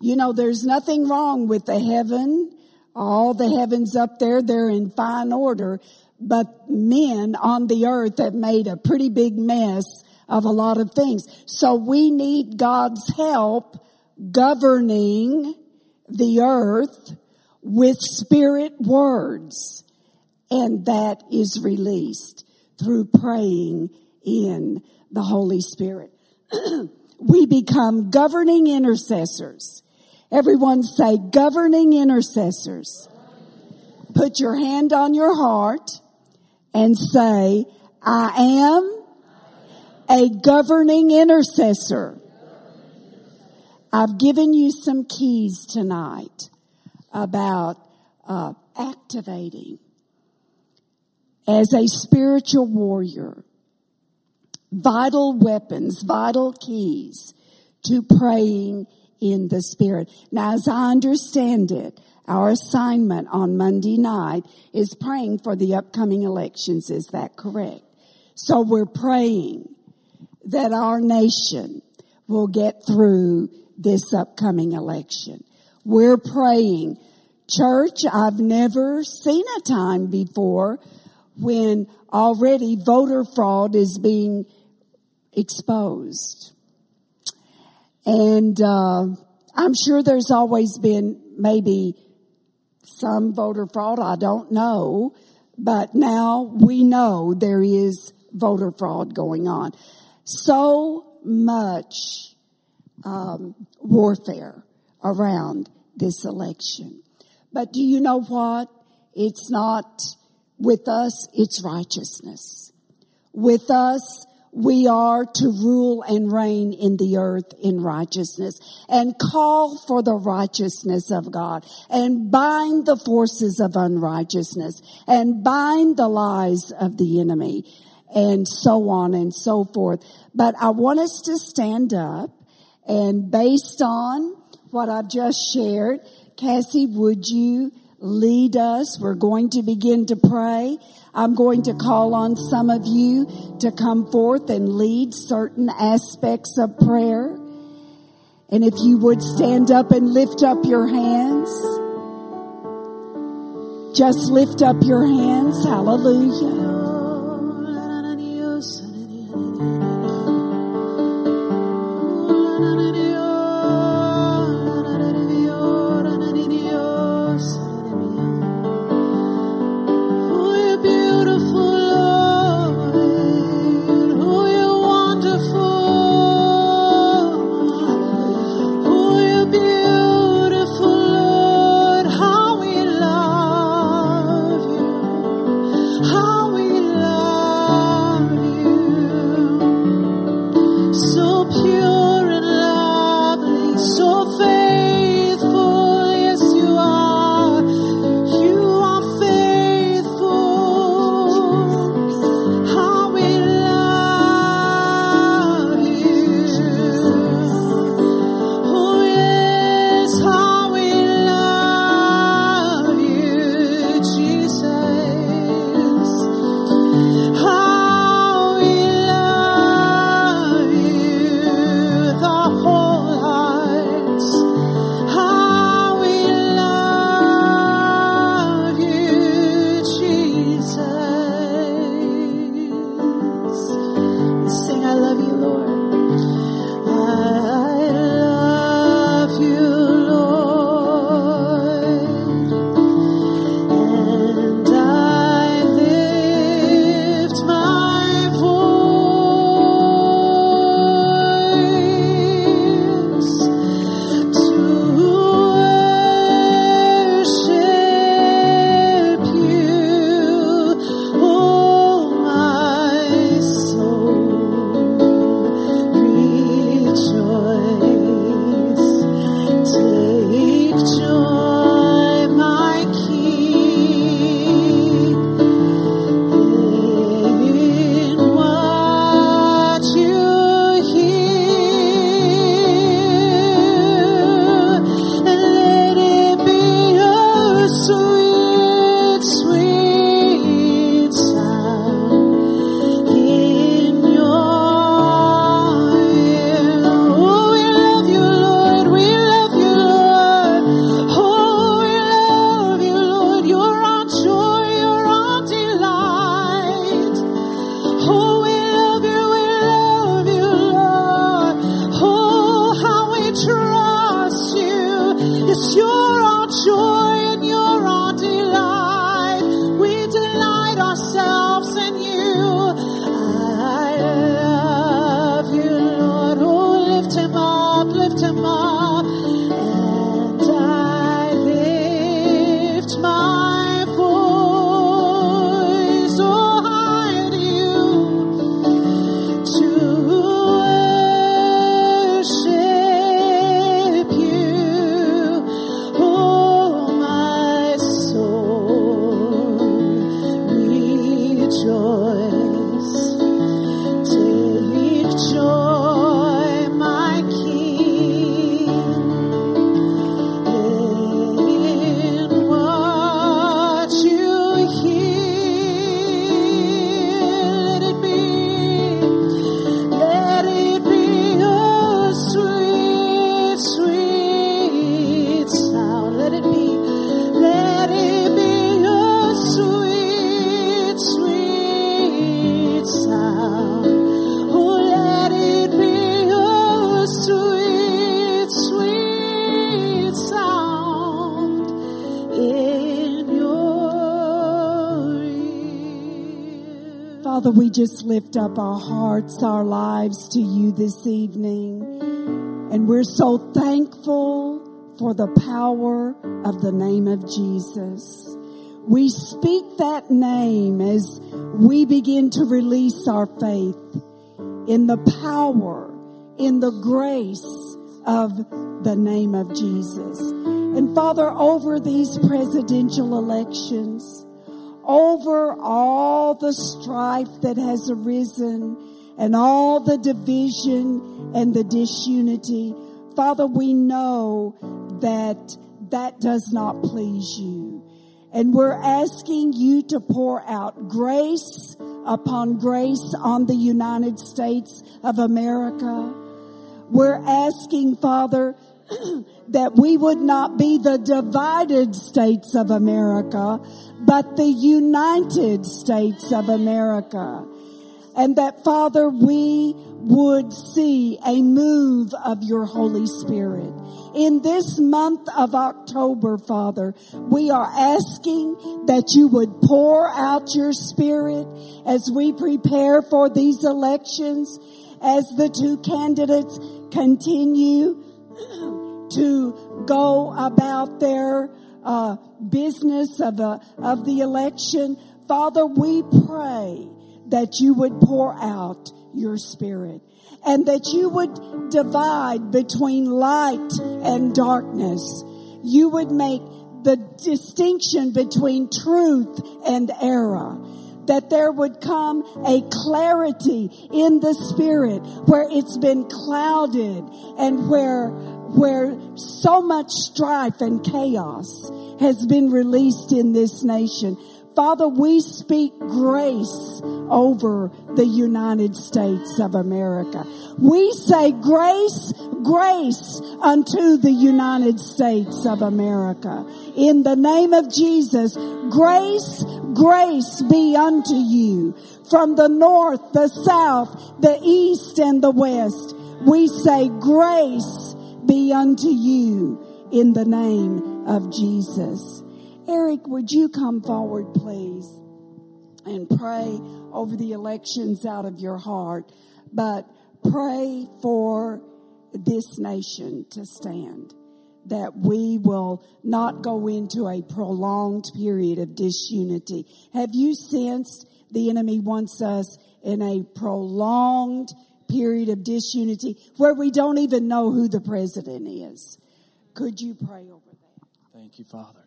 You 0.00 0.16
know, 0.16 0.32
there's 0.32 0.64
nothing 0.64 1.08
wrong 1.08 1.48
with 1.48 1.66
the 1.66 1.80
heaven, 1.80 2.52
all 2.94 3.34
the 3.34 3.48
heavens 3.48 3.96
up 3.96 4.18
there, 4.18 4.42
they're 4.42 4.68
in 4.68 4.90
fine 4.90 5.32
order, 5.32 5.80
but 6.18 6.68
men 6.68 7.34
on 7.36 7.66
the 7.66 7.86
earth 7.86 8.18
have 8.18 8.34
made 8.34 8.66
a 8.66 8.76
pretty 8.76 9.10
big 9.10 9.36
mess 9.36 9.84
of 10.28 10.44
a 10.44 10.50
lot 10.50 10.78
of 10.78 10.92
things. 10.92 11.26
So 11.46 11.74
we 11.74 12.10
need 12.10 12.58
God's 12.58 13.14
help 13.16 13.76
governing 14.30 15.54
the 16.08 16.40
earth 16.40 17.16
with 17.62 17.96
spirit 17.98 18.72
words. 18.80 19.84
And 20.50 20.86
that 20.86 21.22
is 21.30 21.60
released 21.62 22.46
through 22.78 23.06
praying 23.06 23.90
in 24.26 24.82
the 25.10 25.22
Holy 25.22 25.60
Spirit. 25.62 26.12
we 27.18 27.46
become 27.46 28.10
governing 28.10 28.66
intercessors. 28.66 29.82
Everyone 30.30 30.82
say 30.82 31.16
governing 31.30 31.92
intercessors. 31.92 33.08
Put 34.14 34.40
your 34.40 34.56
hand 34.56 34.92
on 34.92 35.14
your 35.14 35.34
heart 35.34 35.90
and 36.74 36.98
say, 36.98 37.64
I 38.02 38.34
am 38.36 39.04
a 40.10 40.28
governing 40.42 41.10
intercessor. 41.10 42.18
I've 43.92 44.18
given 44.18 44.52
you 44.52 44.72
some 44.72 45.04
keys 45.04 45.64
tonight 45.64 46.50
about 47.12 47.76
uh, 48.26 48.52
activating 48.78 49.78
as 51.48 51.72
a 51.72 51.86
spiritual 51.86 52.66
warrior 52.66 53.45
vital 54.76 55.38
weapons, 55.38 56.02
vital 56.02 56.52
keys 56.52 57.34
to 57.86 58.02
praying 58.02 58.86
in 59.20 59.48
the 59.48 59.62
Spirit. 59.62 60.10
Now, 60.30 60.54
as 60.54 60.68
I 60.68 60.90
understand 60.90 61.70
it, 61.70 61.98
our 62.28 62.50
assignment 62.50 63.28
on 63.30 63.56
Monday 63.56 63.96
night 63.96 64.44
is 64.74 64.94
praying 65.00 65.38
for 65.38 65.56
the 65.56 65.74
upcoming 65.74 66.22
elections. 66.22 66.90
Is 66.90 67.06
that 67.12 67.36
correct? 67.36 67.82
So 68.34 68.60
we're 68.60 68.86
praying 68.86 69.74
that 70.44 70.72
our 70.72 71.00
nation 71.00 71.82
will 72.26 72.48
get 72.48 72.82
through 72.86 73.48
this 73.78 74.12
upcoming 74.12 74.72
election. 74.72 75.44
We're 75.84 76.18
praying. 76.18 76.98
Church, 77.48 78.00
I've 78.12 78.40
never 78.40 79.04
seen 79.04 79.44
a 79.56 79.60
time 79.60 80.10
before 80.10 80.80
when 81.38 81.86
already 82.12 82.76
voter 82.84 83.24
fraud 83.24 83.76
is 83.76 83.98
being 84.02 84.46
exposed. 85.36 86.52
And 88.04 88.60
uh, 88.60 89.06
I'm 89.54 89.72
sure 89.86 90.02
there's 90.02 90.30
always 90.30 90.78
been 90.78 91.20
maybe 91.36 91.94
some 92.84 93.34
voter 93.34 93.66
fraud. 93.72 93.98
I 94.00 94.16
don't 94.16 94.52
know. 94.52 95.14
But 95.58 95.94
now 95.94 96.52
we 96.54 96.84
know 96.84 97.34
there 97.34 97.62
is 97.62 98.12
voter 98.32 98.70
fraud 98.70 99.14
going 99.14 99.48
on. 99.48 99.72
So 100.24 101.18
much 101.24 102.34
um, 103.04 103.54
warfare 103.80 104.62
around 105.02 105.70
this 105.96 106.24
election. 106.24 107.02
But 107.52 107.72
do 107.72 107.80
you 107.80 108.00
know 108.00 108.20
what? 108.20 108.68
It's 109.14 109.50
not 109.50 110.02
with 110.58 110.88
us, 110.88 111.28
it's 111.32 111.62
righteousness. 111.64 112.72
With 113.32 113.70
us, 113.70 114.26
we 114.56 114.86
are 114.86 115.26
to 115.26 115.48
rule 115.48 116.02
and 116.02 116.32
reign 116.32 116.72
in 116.72 116.96
the 116.96 117.18
earth 117.18 117.52
in 117.62 117.82
righteousness 117.82 118.58
and 118.88 119.14
call 119.18 119.76
for 119.86 120.02
the 120.02 120.14
righteousness 120.14 121.10
of 121.10 121.30
God 121.30 121.66
and 121.90 122.30
bind 122.30 122.86
the 122.86 122.96
forces 122.96 123.60
of 123.60 123.76
unrighteousness 123.76 124.80
and 125.06 125.44
bind 125.44 125.98
the 125.98 126.08
lies 126.08 126.72
of 126.80 126.96
the 126.96 127.20
enemy 127.20 127.64
and 128.14 128.48
so 128.48 128.88
on 128.88 129.12
and 129.12 129.34
so 129.34 129.64
forth. 129.74 130.02
But 130.34 130.54
I 130.58 130.70
want 130.70 131.00
us 131.00 131.20
to 131.26 131.36
stand 131.36 131.92
up 131.92 132.30
and 132.88 133.30
based 133.30 133.82
on 133.82 134.36
what 134.70 134.88
I've 134.88 135.10
just 135.10 135.52
shared, 135.52 136.00
Cassie, 136.38 136.86
would 136.86 137.26
you 137.26 137.72
lead 137.98 138.56
us? 138.56 138.98
We're 139.00 139.14
going 139.14 139.50
to 139.50 139.62
begin 139.62 140.06
to 140.06 140.16
pray. 140.16 140.78
I'm 141.14 141.34
going 141.34 141.62
to 141.64 141.74
call 141.74 142.14
on 142.14 142.36
some 142.36 142.70
of 142.70 142.82
you 142.84 143.26
to 143.60 143.72
come 143.72 144.10
forth 144.10 144.50
and 144.50 144.68
lead 144.68 145.14
certain 145.14 145.70
aspects 145.70 146.58
of 146.58 146.78
prayer. 146.78 147.34
And 148.48 148.62
if 148.62 148.74
you 148.78 148.98
would 148.98 149.22
stand 149.22 149.70
up 149.70 149.90
and 149.92 150.12
lift 150.12 150.42
up 150.42 150.58
your 150.64 150.86
hands, 150.86 151.50
just 153.96 154.30
lift 154.30 154.62
up 154.62 154.76
your 154.82 155.06
hands. 155.06 155.64
Hallelujah. 155.64 156.75
Lift 398.16 398.36
up 398.38 398.58
our 398.58 398.80
hearts, 398.80 399.42
our 399.42 399.62
lives 399.62 400.30
to 400.30 400.40
you 400.40 400.72
this 400.72 401.06
evening. 401.06 401.82
And 402.72 402.88
we're 402.88 403.04
so 403.04 403.52
thankful 403.52 404.94
for 404.98 405.12
the 405.12 405.26
power 405.44 406.16
of 406.46 406.62
the 406.62 406.72
name 406.72 407.08
of 407.08 407.28
Jesus. 407.28 408.34
We 408.88 409.10
speak 409.10 409.64
that 409.76 410.10
name 410.10 410.80
as 410.80 411.20
we 411.56 411.84
begin 411.84 412.30
to 412.30 412.44
release 412.44 413.06
our 413.06 413.26
faith 413.26 413.76
in 414.66 414.86
the 414.86 414.96
power, 415.20 415.92
in 416.38 416.60
the 416.60 416.70
grace 416.70 417.76
of 418.06 418.34
the 418.82 418.96
name 418.96 419.34
of 419.34 419.54
Jesus. 419.54 420.20
And 420.20 420.94
Father, 420.94 421.28
over 421.28 421.78
these 421.78 422.16
presidential 422.26 423.18
elections, 423.18 424.25
over 424.86 425.52
all 425.60 426.34
the 426.34 426.52
strife 426.52 427.40
that 427.42 427.56
has 427.56 427.90
arisen 427.90 428.76
and 429.18 429.34
all 429.34 429.80
the 429.80 429.98
division 429.98 431.32
and 431.34 431.52
the 431.54 431.64
disunity, 431.64 432.74
Father, 433.16 433.46
we 433.46 433.74
know 433.74 434.54
that 435.00 435.56
that 435.90 436.20
does 436.20 436.52
not 436.52 436.82
please 436.82 437.36
you. 437.38 437.82
And 438.32 438.52
we're 438.52 438.72
asking 438.72 439.54
you 439.54 439.82
to 439.88 440.00
pour 440.00 440.42
out 440.46 440.88
grace 440.88 441.76
upon 442.06 442.58
grace 442.58 443.14
on 443.18 443.46
the 443.46 443.54
United 443.54 444.18
States 444.18 444.82
of 445.02 445.18
America. 445.18 446.14
We're 446.90 447.20
asking, 447.26 447.96
Father, 447.96 448.54
that 449.48 449.72
we 449.74 449.96
would 449.96 450.18
not 450.18 450.58
be 450.58 450.78
the 450.78 450.98
divided 450.98 451.94
states 451.94 452.54
of 452.54 452.70
America, 452.70 453.60
but 454.00 454.36
the 454.36 454.44
United 454.44 455.66
States 455.66 456.32
of 456.32 456.48
America. 456.48 457.46
And 458.16 458.36
that, 458.36 458.64
Father, 458.64 459.08
we 459.08 459.74
would 459.76 460.52
see 460.52 461.18
a 461.26 461.42
move 461.42 462.14
of 462.24 462.42
your 462.42 462.64
Holy 462.64 463.06
Spirit. 463.06 463.72
In 464.14 464.40
this 464.42 464.78
month 464.78 465.28
of 465.36 465.54
October, 465.54 466.38
Father, 466.38 466.94
we 467.12 467.50
are 467.50 467.66
asking 467.66 468.86
that 468.86 469.12
you 469.14 469.26
would 469.28 469.60
pour 469.62 470.08
out 470.10 470.54
your 470.54 470.72
Spirit 470.72 471.46
as 471.86 472.08
we 472.14 472.32
prepare 472.32 473.02
for 473.02 473.28
these 473.28 473.64
elections, 473.64 474.58
as 475.02 475.24
the 475.36 475.50
two 475.50 475.76
candidates 475.78 476.58
continue 476.90 478.05
to 479.16 479.84
go 479.86 480.32
about 480.32 481.00
their 481.00 481.50
uh, 481.84 482.16
business 482.48 483.20
of, 483.20 483.40
a, 483.40 483.60
of 483.78 484.04
the 484.04 484.20
election. 484.20 484.96
Father, 485.28 485.66
we 485.66 486.02
pray 486.26 486.88
that 487.28 487.58
you 487.60 487.74
would 487.74 488.00
pour 488.00 488.34
out 488.34 488.90
your 489.14 489.36
spirit 489.36 490.00
and 490.46 490.66
that 490.66 490.92
you 490.92 491.08
would 491.08 491.70
divide 491.70 492.50
between 492.52 493.06
light 493.06 493.72
and 493.80 494.34
darkness. 494.34 495.24
You 495.64 495.88
would 495.90 496.10
make 496.10 496.42
the 496.84 496.96
distinction 497.22 498.12
between 498.12 498.70
truth 498.70 499.40
and 499.66 499.90
error. 500.00 500.56
That 501.06 501.30
there 501.30 501.52
would 501.52 501.80
come 501.80 502.22
a 502.46 502.62
clarity 502.68 503.70
in 503.92 504.20
the 504.20 504.34
spirit 504.34 504.98
where 505.26 505.46
it's 505.50 505.78
been 505.78 506.08
clouded 506.08 507.04
and 507.38 507.68
where, 507.68 508.10
where 508.54 508.96
so 509.16 509.60
much 509.60 509.90
strife 509.90 510.60
and 510.60 510.84
chaos 510.84 511.70
has 512.00 512.26
been 512.26 512.50
released 512.50 513.12
in 513.12 513.32
this 513.32 513.62
nation. 513.62 514.16
Father, 514.54 514.88
we 514.88 515.20
speak 515.20 515.78
grace 515.80 516.80
over 517.10 517.70
the 517.94 518.06
United 518.06 518.74
States 518.74 519.38
of 519.38 519.54
America. 519.54 520.26
We 520.58 520.92
say 520.92 521.32
grace, 521.32 522.14
grace 522.42 523.20
unto 523.42 523.98
the 523.98 524.10
United 524.10 524.80
States 524.80 525.44
of 525.44 525.60
America. 525.60 526.46
In 526.74 527.02
the 527.02 527.16
name 527.16 527.52
of 527.52 527.70
Jesus, 527.70 528.34
grace, 528.70 529.44
grace 529.74 530.40
be 530.42 530.74
unto 530.74 531.14
you. 531.14 531.76
From 532.08 532.36
the 532.36 532.48
north, 532.48 533.12
the 533.12 533.28
south, 533.28 534.22
the 534.22 534.38
east, 534.42 534.98
and 534.98 535.22
the 535.22 535.32
west, 535.32 535.94
we 536.22 536.48
say 536.48 536.88
grace 536.88 537.95
be 538.26 538.52
unto 538.52 538.88
you 538.88 539.88
in 539.92 540.12
the 540.12 540.24
name 540.24 541.06
of 541.06 541.32
Jesus. 541.32 542.22
Eric, 542.68 543.06
would 543.06 543.30
you 543.30 543.48
come 543.48 543.80
forward, 543.80 544.34
please, 544.34 544.86
and 545.84 546.08
pray 546.08 546.58
over 546.92 547.16
the 547.16 547.32
elections 547.32 548.04
out 548.04 548.24
of 548.24 548.40
your 548.40 548.58
heart, 548.58 549.12
but 549.52 549.88
pray 550.30 550.86
for 551.00 551.62
this 552.12 552.58
nation 552.58 553.24
to 553.30 553.46
stand, 553.46 554.14
that 554.66 554.96
we 554.96 555.38
will 555.38 555.84
not 556.02 556.42
go 556.42 556.66
into 556.66 557.06
a 557.06 557.22
prolonged 557.22 558.04
period 558.16 558.58
of 558.58 558.74
disunity. 558.74 559.64
Have 559.92 560.10
you 560.12 560.34
sensed 560.34 561.06
the 561.30 561.50
enemy 561.50 561.78
wants 561.80 562.22
us 562.22 562.58
in 562.82 563.02
a 563.02 563.24
prolonged 563.34 564.48
period 564.88 565.28
of 565.28 565.44
disunity 565.44 566.16
where 566.36 566.54
we 566.54 566.70
don't 566.70 566.98
even 566.98 567.28
know 567.28 567.50
who 567.50 567.68
the 567.68 567.80
president 567.80 568.46
is? 568.48 568.98
Could 569.54 569.80
you 569.80 569.94
pray 569.94 570.30
over 570.30 570.50
that? 570.50 570.86
Thank 571.12 571.38
you, 571.38 571.44
Father. 571.44 571.80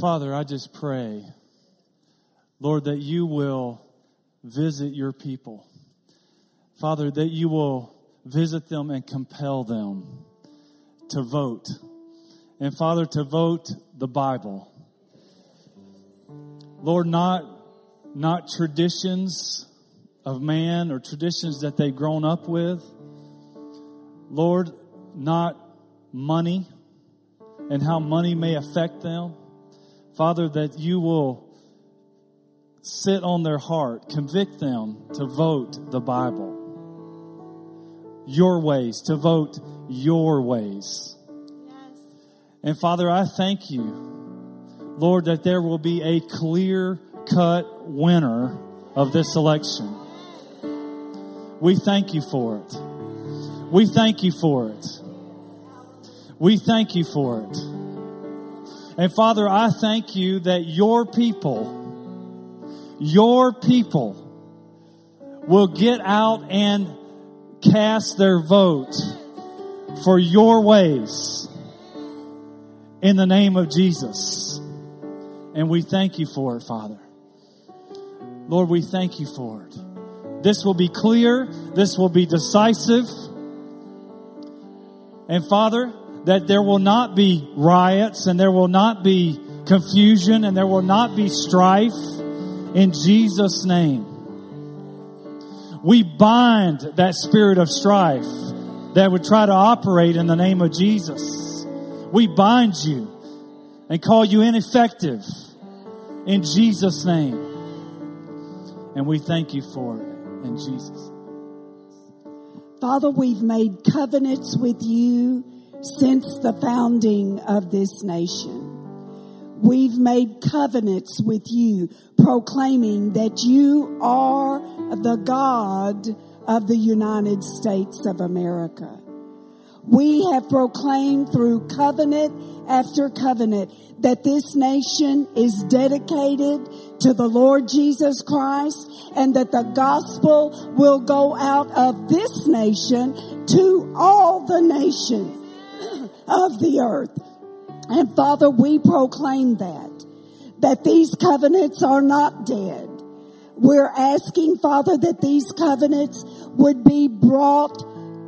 Father, 0.00 0.34
I 0.34 0.42
just 0.42 0.72
pray, 0.72 1.24
Lord, 2.58 2.84
that 2.84 2.98
you 2.98 3.26
will 3.26 3.80
visit 4.42 4.92
your 4.92 5.12
people. 5.12 5.66
Father, 6.80 7.10
that 7.10 7.28
you 7.30 7.48
will 7.48 7.94
visit 8.24 8.68
them 8.68 8.90
and 8.90 9.06
compel 9.06 9.62
them 9.62 10.24
to 11.10 11.22
vote. 11.22 11.68
And 12.58 12.76
Father, 12.76 13.06
to 13.06 13.24
vote 13.24 13.70
the 13.96 14.08
Bible. 14.08 14.70
Lord, 16.80 17.06
not, 17.06 17.44
not 18.14 18.48
traditions 18.48 19.66
of 20.24 20.40
man 20.40 20.90
or 20.90 20.98
traditions 20.98 21.60
that 21.60 21.76
they've 21.76 21.94
grown 21.94 22.24
up 22.24 22.48
with. 22.48 22.82
Lord, 24.30 24.70
not 25.14 25.56
money 26.12 26.66
and 27.70 27.82
how 27.82 27.98
money 27.98 28.34
may 28.34 28.54
affect 28.54 29.02
them. 29.02 29.34
Father, 30.16 30.48
that 30.48 30.78
you 30.78 31.00
will 31.00 31.50
sit 32.82 33.22
on 33.22 33.42
their 33.42 33.58
heart, 33.58 34.08
convict 34.08 34.60
them 34.60 35.08
to 35.14 35.26
vote 35.26 35.90
the 35.90 36.00
Bible. 36.00 36.62
Your 38.26 38.60
ways, 38.60 39.02
to 39.06 39.16
vote 39.16 39.58
your 39.88 40.42
ways. 40.42 41.16
Yes. 41.66 41.98
And 42.62 42.78
Father, 42.78 43.10
I 43.10 43.24
thank 43.36 43.70
you, 43.70 43.82
Lord, 44.98 45.26
that 45.26 45.44
there 45.44 45.60
will 45.60 45.78
be 45.78 46.02
a 46.02 46.20
clear 46.20 47.00
cut 47.28 47.88
winner 47.88 48.58
of 48.94 49.12
this 49.12 49.34
election. 49.36 50.03
We 51.64 51.76
thank 51.76 52.12
you 52.12 52.20
for 52.20 52.58
it. 52.58 52.74
We 53.72 53.86
thank 53.86 54.22
you 54.22 54.32
for 54.32 54.68
it. 54.68 54.86
We 56.38 56.58
thank 56.58 56.94
you 56.94 57.04
for 57.04 57.40
it. 57.40 57.56
And 58.98 59.10
Father, 59.10 59.48
I 59.48 59.70
thank 59.70 60.14
you 60.14 60.40
that 60.40 60.64
your 60.66 61.06
people, 61.06 62.98
your 63.00 63.54
people 63.54 64.12
will 65.48 65.68
get 65.68 66.02
out 66.02 66.44
and 66.50 66.86
cast 67.62 68.18
their 68.18 68.40
vote 68.40 68.94
for 70.04 70.18
your 70.18 70.62
ways 70.62 71.48
in 73.00 73.16
the 73.16 73.26
name 73.26 73.56
of 73.56 73.70
Jesus. 73.70 74.58
And 75.54 75.70
we 75.70 75.80
thank 75.80 76.18
you 76.18 76.26
for 76.26 76.58
it, 76.58 76.64
Father. 76.68 77.00
Lord, 78.48 78.68
we 78.68 78.82
thank 78.82 79.18
you 79.18 79.24
for 79.34 79.62
it. 79.64 79.83
This 80.44 80.62
will 80.62 80.74
be 80.74 80.88
clear. 80.88 81.46
This 81.74 81.96
will 81.96 82.10
be 82.10 82.26
decisive. 82.26 83.08
And 85.26 85.48
Father, 85.48 85.90
that 86.26 86.46
there 86.46 86.62
will 86.62 86.78
not 86.78 87.16
be 87.16 87.48
riots 87.56 88.26
and 88.26 88.38
there 88.38 88.50
will 88.50 88.68
not 88.68 89.02
be 89.02 89.40
confusion 89.66 90.44
and 90.44 90.54
there 90.54 90.66
will 90.66 90.82
not 90.82 91.16
be 91.16 91.30
strife 91.30 91.96
in 92.74 92.92
Jesus' 92.92 93.64
name. 93.64 94.04
We 95.82 96.02
bind 96.02 96.80
that 96.96 97.14
spirit 97.14 97.56
of 97.56 97.70
strife 97.70 98.26
that 98.94 99.10
would 99.10 99.24
try 99.24 99.46
to 99.46 99.52
operate 99.52 100.16
in 100.16 100.26
the 100.26 100.36
name 100.36 100.60
of 100.60 100.74
Jesus. 100.74 101.64
We 102.12 102.26
bind 102.26 102.74
you 102.84 103.10
and 103.88 104.02
call 104.02 104.26
you 104.26 104.42
ineffective 104.42 105.24
in 106.26 106.42
Jesus' 106.42 107.06
name. 107.06 107.34
And 108.94 109.06
we 109.06 109.18
thank 109.18 109.54
you 109.54 109.62
for 109.72 110.02
it 110.02 110.13
in 110.44 110.56
Jesus. 110.56 111.10
Father, 112.80 113.10
we've 113.10 113.42
made 113.42 113.82
covenants 113.90 114.56
with 114.58 114.76
you 114.80 115.44
since 115.98 116.38
the 116.38 116.52
founding 116.60 117.40
of 117.40 117.70
this 117.70 118.02
nation. 118.02 118.74
We've 119.60 119.96
made 119.96 120.42
covenants 120.42 121.22
with 121.22 121.44
you 121.46 121.88
proclaiming 122.18 123.14
that 123.14 123.42
you 123.42 123.98
are 124.02 124.60
the 124.96 125.16
God 125.16 126.08
of 126.46 126.66
the 126.66 126.76
United 126.76 127.42
States 127.42 128.04
of 128.04 128.20
America. 128.20 129.00
We 129.86 130.24
have 130.32 130.48
proclaimed 130.48 131.30
through 131.32 131.68
covenant 131.68 132.68
after 132.68 133.10
covenant 133.10 133.70
that 134.02 134.24
this 134.24 134.54
nation 134.54 135.28
is 135.36 135.64
dedicated 135.68 136.68
to 137.04 137.12
the 137.12 137.28
Lord 137.28 137.68
Jesus 137.68 138.22
Christ 138.22 138.90
and 139.14 139.36
that 139.36 139.52
the 139.52 139.62
gospel 139.62 140.72
will 140.74 141.00
go 141.00 141.36
out 141.36 141.70
of 141.72 142.08
this 142.08 142.46
nation 142.46 143.14
to 143.48 143.92
all 143.94 144.46
the 144.46 144.62
nations 144.62 145.36
of 146.26 146.58
the 146.60 146.80
earth. 146.80 147.12
And 147.90 148.16
Father, 148.16 148.48
we 148.48 148.78
proclaim 148.78 149.56
that, 149.56 150.06
that 150.60 150.82
these 150.82 151.14
covenants 151.20 151.82
are 151.82 152.00
not 152.00 152.46
dead. 152.46 152.88
We're 153.56 153.92
asking, 153.94 154.56
Father, 154.56 154.96
that 154.96 155.20
these 155.20 155.52
covenants 155.52 156.24
would 156.56 156.84
be 156.84 157.08
brought 157.08 157.78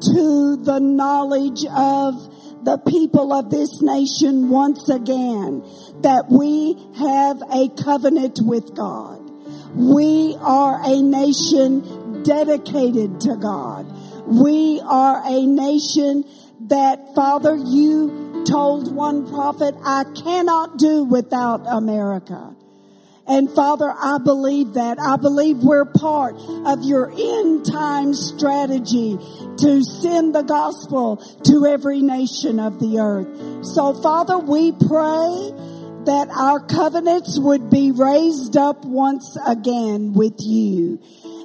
to 0.03 0.57
the 0.63 0.81
knowledge 0.81 1.65
of 1.65 2.36
the 2.67 2.79
people 2.79 3.33
of 3.33 3.49
this 3.49 3.81
nation 3.81 4.49
once 4.51 4.89
again 4.89 5.63
that 6.01 6.27
we 6.29 6.77
have 6.99 7.41
a 7.53 7.69
covenant 7.81 8.41
with 8.43 8.75
God. 8.75 9.21
We 9.77 10.37
are 10.41 10.81
a 10.85 11.01
nation 11.01 12.25
dedicated 12.25 13.21
to 13.21 13.37
God. 13.37 13.87
We 14.27 14.81
are 14.85 15.23
a 15.25 15.47
nation 15.47 16.25
that, 16.63 17.15
Father, 17.15 17.55
you 17.55 18.43
told 18.49 18.93
one 18.93 19.29
prophet, 19.31 19.77
I 19.85 20.03
cannot 20.17 20.77
do 20.77 21.05
without 21.05 21.63
America. 21.69 22.53
And 23.29 23.49
Father, 23.51 23.93
I 23.93 24.19
believe 24.19 24.75
that. 24.75 24.99
I 25.01 25.17
believe 25.17 25.59
we're 25.59 25.85
part 25.85 26.35
of 26.65 26.83
your 26.83 27.13
end 27.17 27.67
time 27.67 28.13
strategy 28.15 29.19
to 29.59 29.83
send 29.83 30.35
the 30.35 30.43
gospel 30.43 31.17
to 31.45 31.67
every 31.67 32.03
nation 32.03 32.61
of 32.61 32.79
the 32.81 32.99
earth. 32.99 33.65
So 33.65 33.95
Father, 33.95 34.39
we 34.39 34.73
pray 34.73 35.53
that 36.07 36.29
our 36.31 36.61
covenants 36.61 37.39
would 37.41 37.69
be 37.69 37.91
raised 37.91 38.57
up 38.57 38.85
once 38.85 39.37
again 39.47 40.13
with 40.13 40.37
you 40.39 41.01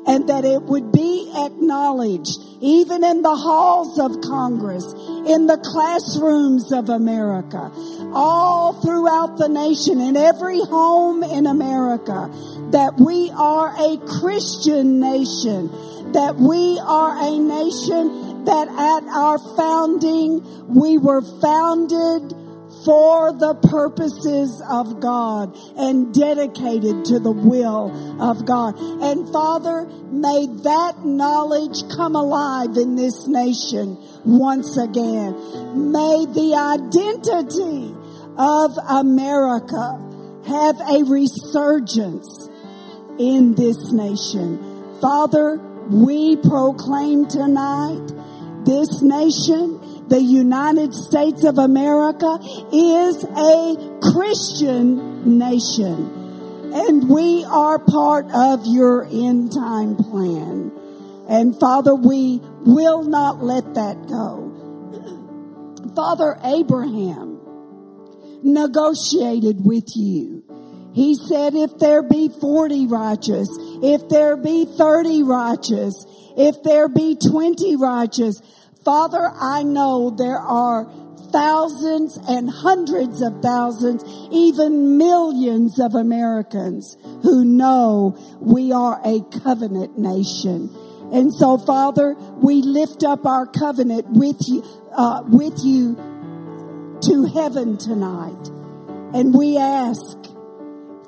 and 0.05 0.29
that 0.29 0.45
it 0.45 0.61
would 0.63 0.91
be 0.91 1.31
acknowledged 1.35 2.37
even 2.61 3.03
in 3.03 3.23
the 3.23 3.35
halls 3.35 3.99
of 3.99 4.21
Congress, 4.21 4.85
in 5.25 5.47
the 5.47 5.57
classrooms 5.57 6.71
of 6.71 6.89
America, 6.89 7.71
all 8.13 8.73
throughout 8.81 9.37
the 9.37 9.49
nation, 9.49 9.99
in 9.99 10.15
every 10.15 10.59
home 10.59 11.23
in 11.23 11.47
America, 11.47 12.29
that 12.71 12.93
we 12.97 13.31
are 13.31 13.73
a 13.77 13.97
Christian 14.19 14.99
nation, 14.99 15.69
that 16.13 16.35
we 16.35 16.79
are 16.83 17.15
a 17.17 17.39
nation 17.39 18.45
that 18.45 18.67
at 18.67 19.03
our 19.13 19.37
founding, 19.55 20.41
we 20.67 20.97
were 20.97 21.21
founded 21.41 22.33
for 22.85 23.31
the 23.33 23.53
purposes 23.69 24.61
of 24.67 24.99
God 24.99 25.55
and 25.77 26.13
dedicated 26.13 27.05
to 27.05 27.19
the 27.19 27.31
will 27.31 27.91
of 28.21 28.45
God. 28.45 28.75
And 28.79 29.31
Father, 29.31 29.85
may 30.11 30.47
that 30.63 31.05
knowledge 31.05 31.83
come 31.95 32.15
alive 32.15 32.77
in 32.77 32.95
this 32.95 33.27
nation 33.27 33.97
once 34.25 34.77
again. 34.77 35.33
May 35.91 36.25
the 36.25 36.55
identity 36.57 37.93
of 38.37 38.77
America 38.89 39.99
have 40.47 40.79
a 40.81 41.03
resurgence 41.03 42.49
in 43.19 43.53
this 43.53 43.91
nation. 43.91 44.99
Father, 44.99 45.59
we 45.91 46.37
proclaim 46.37 47.27
tonight 47.27 48.07
this 48.65 49.01
nation 49.01 49.79
the 50.11 50.21
United 50.21 50.93
States 50.93 51.45
of 51.45 51.57
America 51.57 52.37
is 52.73 53.23
a 53.23 53.99
Christian 54.11 55.39
nation. 55.39 56.71
And 56.73 57.09
we 57.09 57.45
are 57.45 57.79
part 57.79 58.25
of 58.33 58.65
your 58.65 59.05
end 59.05 59.53
time 59.53 59.95
plan. 59.95 60.73
And 61.29 61.57
Father, 61.57 61.95
we 61.95 62.41
will 62.65 63.03
not 63.03 63.41
let 63.41 63.73
that 63.75 64.05
go. 64.07 64.51
Father 65.95 66.37
Abraham 66.43 67.39
negotiated 68.43 69.63
with 69.65 69.95
you. 69.95 70.40
He 70.93 71.15
said, 71.15 71.55
if 71.55 71.77
there 71.79 72.03
be 72.03 72.29
40 72.29 72.87
righteous, 72.87 73.49
if 73.81 74.09
there 74.09 74.35
be 74.35 74.65
30 74.65 75.23
righteous, 75.23 76.05
if 76.37 76.63
there 76.63 76.89
be 76.89 77.15
20 77.15 77.75
righteous, 77.77 78.41
Father, 78.83 79.31
I 79.39 79.63
know 79.63 80.09
there 80.09 80.39
are 80.39 80.91
thousands 81.31 82.17
and 82.27 82.49
hundreds 82.49 83.21
of 83.21 83.41
thousands, 83.41 84.03
even 84.31 84.97
millions 84.97 85.79
of 85.79 85.95
Americans 85.95 86.97
who 87.23 87.45
know 87.45 88.17
we 88.39 88.71
are 88.71 88.99
a 89.05 89.21
covenant 89.43 89.97
nation. 89.97 90.69
And 91.13 91.33
so, 91.33 91.57
Father, 91.57 92.15
we 92.37 92.61
lift 92.61 93.03
up 93.03 93.25
our 93.25 93.45
covenant 93.45 94.07
with 94.09 94.37
you, 94.47 94.63
uh, 94.93 95.23
with 95.27 95.59
you 95.63 95.95
to 97.03 97.25
heaven 97.33 97.77
tonight. 97.77 98.47
And 99.13 99.33
we 99.33 99.57
ask, 99.57 100.17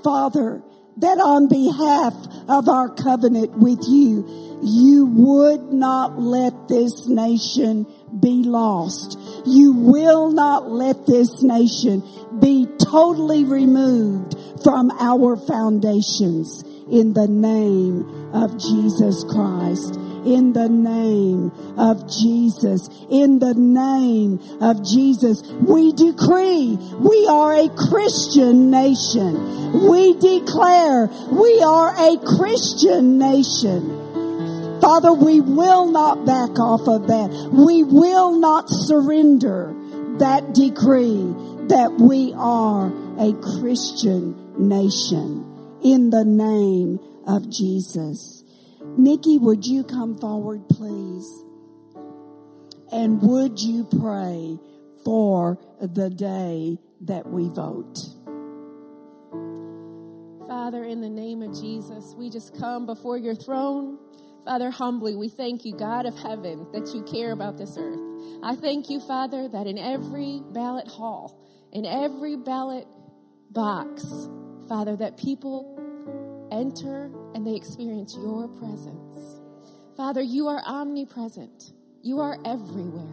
Father, 0.03 0.61
that 0.97 1.17
on 1.19 1.47
behalf 1.47 2.13
of 2.47 2.69
our 2.69 2.89
covenant 2.89 3.57
with 3.57 3.79
you, 3.87 4.59
you 4.61 5.05
would 5.05 5.73
not 5.73 6.19
let 6.19 6.67
this 6.67 7.07
nation 7.07 7.85
be 8.19 8.43
lost. 8.43 9.17
You 9.45 9.73
will 9.73 10.31
not 10.31 10.69
let 10.69 11.05
this 11.05 11.41
nation 11.41 12.03
be 12.39 12.67
totally 12.79 13.43
removed 13.43 14.35
from 14.63 14.91
our 14.91 15.35
foundations 15.35 16.63
in 16.89 17.13
the 17.13 17.27
name 17.27 18.33
of 18.33 18.57
Jesus 18.57 19.23
Christ. 19.23 19.99
In 20.25 20.53
the 20.53 20.69
name 20.69 21.51
of 21.77 22.09
Jesus. 22.09 22.89
In 23.09 23.39
the 23.39 23.53
name 23.53 24.39
of 24.61 24.83
Jesus. 24.83 25.41
We 25.43 25.91
decree 25.93 26.77
we 26.99 27.27
are 27.27 27.53
a 27.53 27.69
Christian 27.69 28.71
nation. 28.71 29.87
We 29.87 30.13
declare 30.13 31.07
we 31.31 31.61
are 31.61 31.93
a 31.97 32.17
Christian 32.37 33.17
nation. 33.17 34.79
Father, 34.81 35.13
we 35.13 35.39
will 35.39 35.91
not 35.91 36.25
back 36.25 36.59
off 36.59 36.87
of 36.87 37.07
that. 37.07 37.49
We 37.53 37.83
will 37.83 38.37
not 38.37 38.69
surrender 38.69 39.73
that 40.19 40.53
decree 40.53 41.33
that 41.69 41.93
we 41.99 42.33
are 42.35 42.91
a 43.17 43.33
Christian 43.59 44.35
nation 44.57 45.79
in 45.81 46.09
the 46.09 46.25
name 46.25 46.99
of 47.25 47.49
Jesus. 47.49 48.42
Nikki, 48.97 49.39
would 49.39 49.65
you 49.65 49.83
come 49.83 50.17
forward, 50.17 50.69
please? 50.69 51.43
And 52.91 53.21
would 53.21 53.59
you 53.59 53.85
pray 53.85 54.59
for 55.03 55.57
the 55.81 56.11
day 56.11 56.77
that 57.01 57.27
we 57.27 57.49
vote? 57.49 57.97
Father, 60.47 60.83
in 60.83 61.01
the 61.01 61.09
name 61.09 61.41
of 61.41 61.59
Jesus, 61.59 62.13
we 62.15 62.29
just 62.29 62.57
come 62.59 62.85
before 62.85 63.17
your 63.17 63.33
throne. 63.33 63.97
Father, 64.45 64.69
humbly, 64.69 65.15
we 65.15 65.27
thank 65.27 65.65
you, 65.65 65.75
God 65.75 66.05
of 66.05 66.15
heaven, 66.15 66.67
that 66.73 66.93
you 66.93 67.01
care 67.03 67.31
about 67.31 67.57
this 67.57 67.75
earth. 67.77 67.99
I 68.43 68.55
thank 68.55 68.89
you, 68.89 68.99
Father, 68.99 69.47
that 69.47 69.65
in 69.65 69.79
every 69.79 70.41
ballot 70.51 70.87
hall, 70.87 71.41
in 71.71 71.85
every 71.85 72.35
ballot 72.35 72.85
box, 73.49 74.05
Father, 74.67 74.95
that 74.97 75.17
people 75.17 75.72
enter 76.53 77.11
and 77.33 77.45
they 77.45 77.55
experience 77.55 78.15
your 78.15 78.47
presence. 78.47 79.41
Father, 79.97 80.21
you 80.21 80.47
are 80.47 80.61
omnipresent. 80.65 81.73
You 82.01 82.19
are 82.19 82.37
everywhere. 82.45 83.11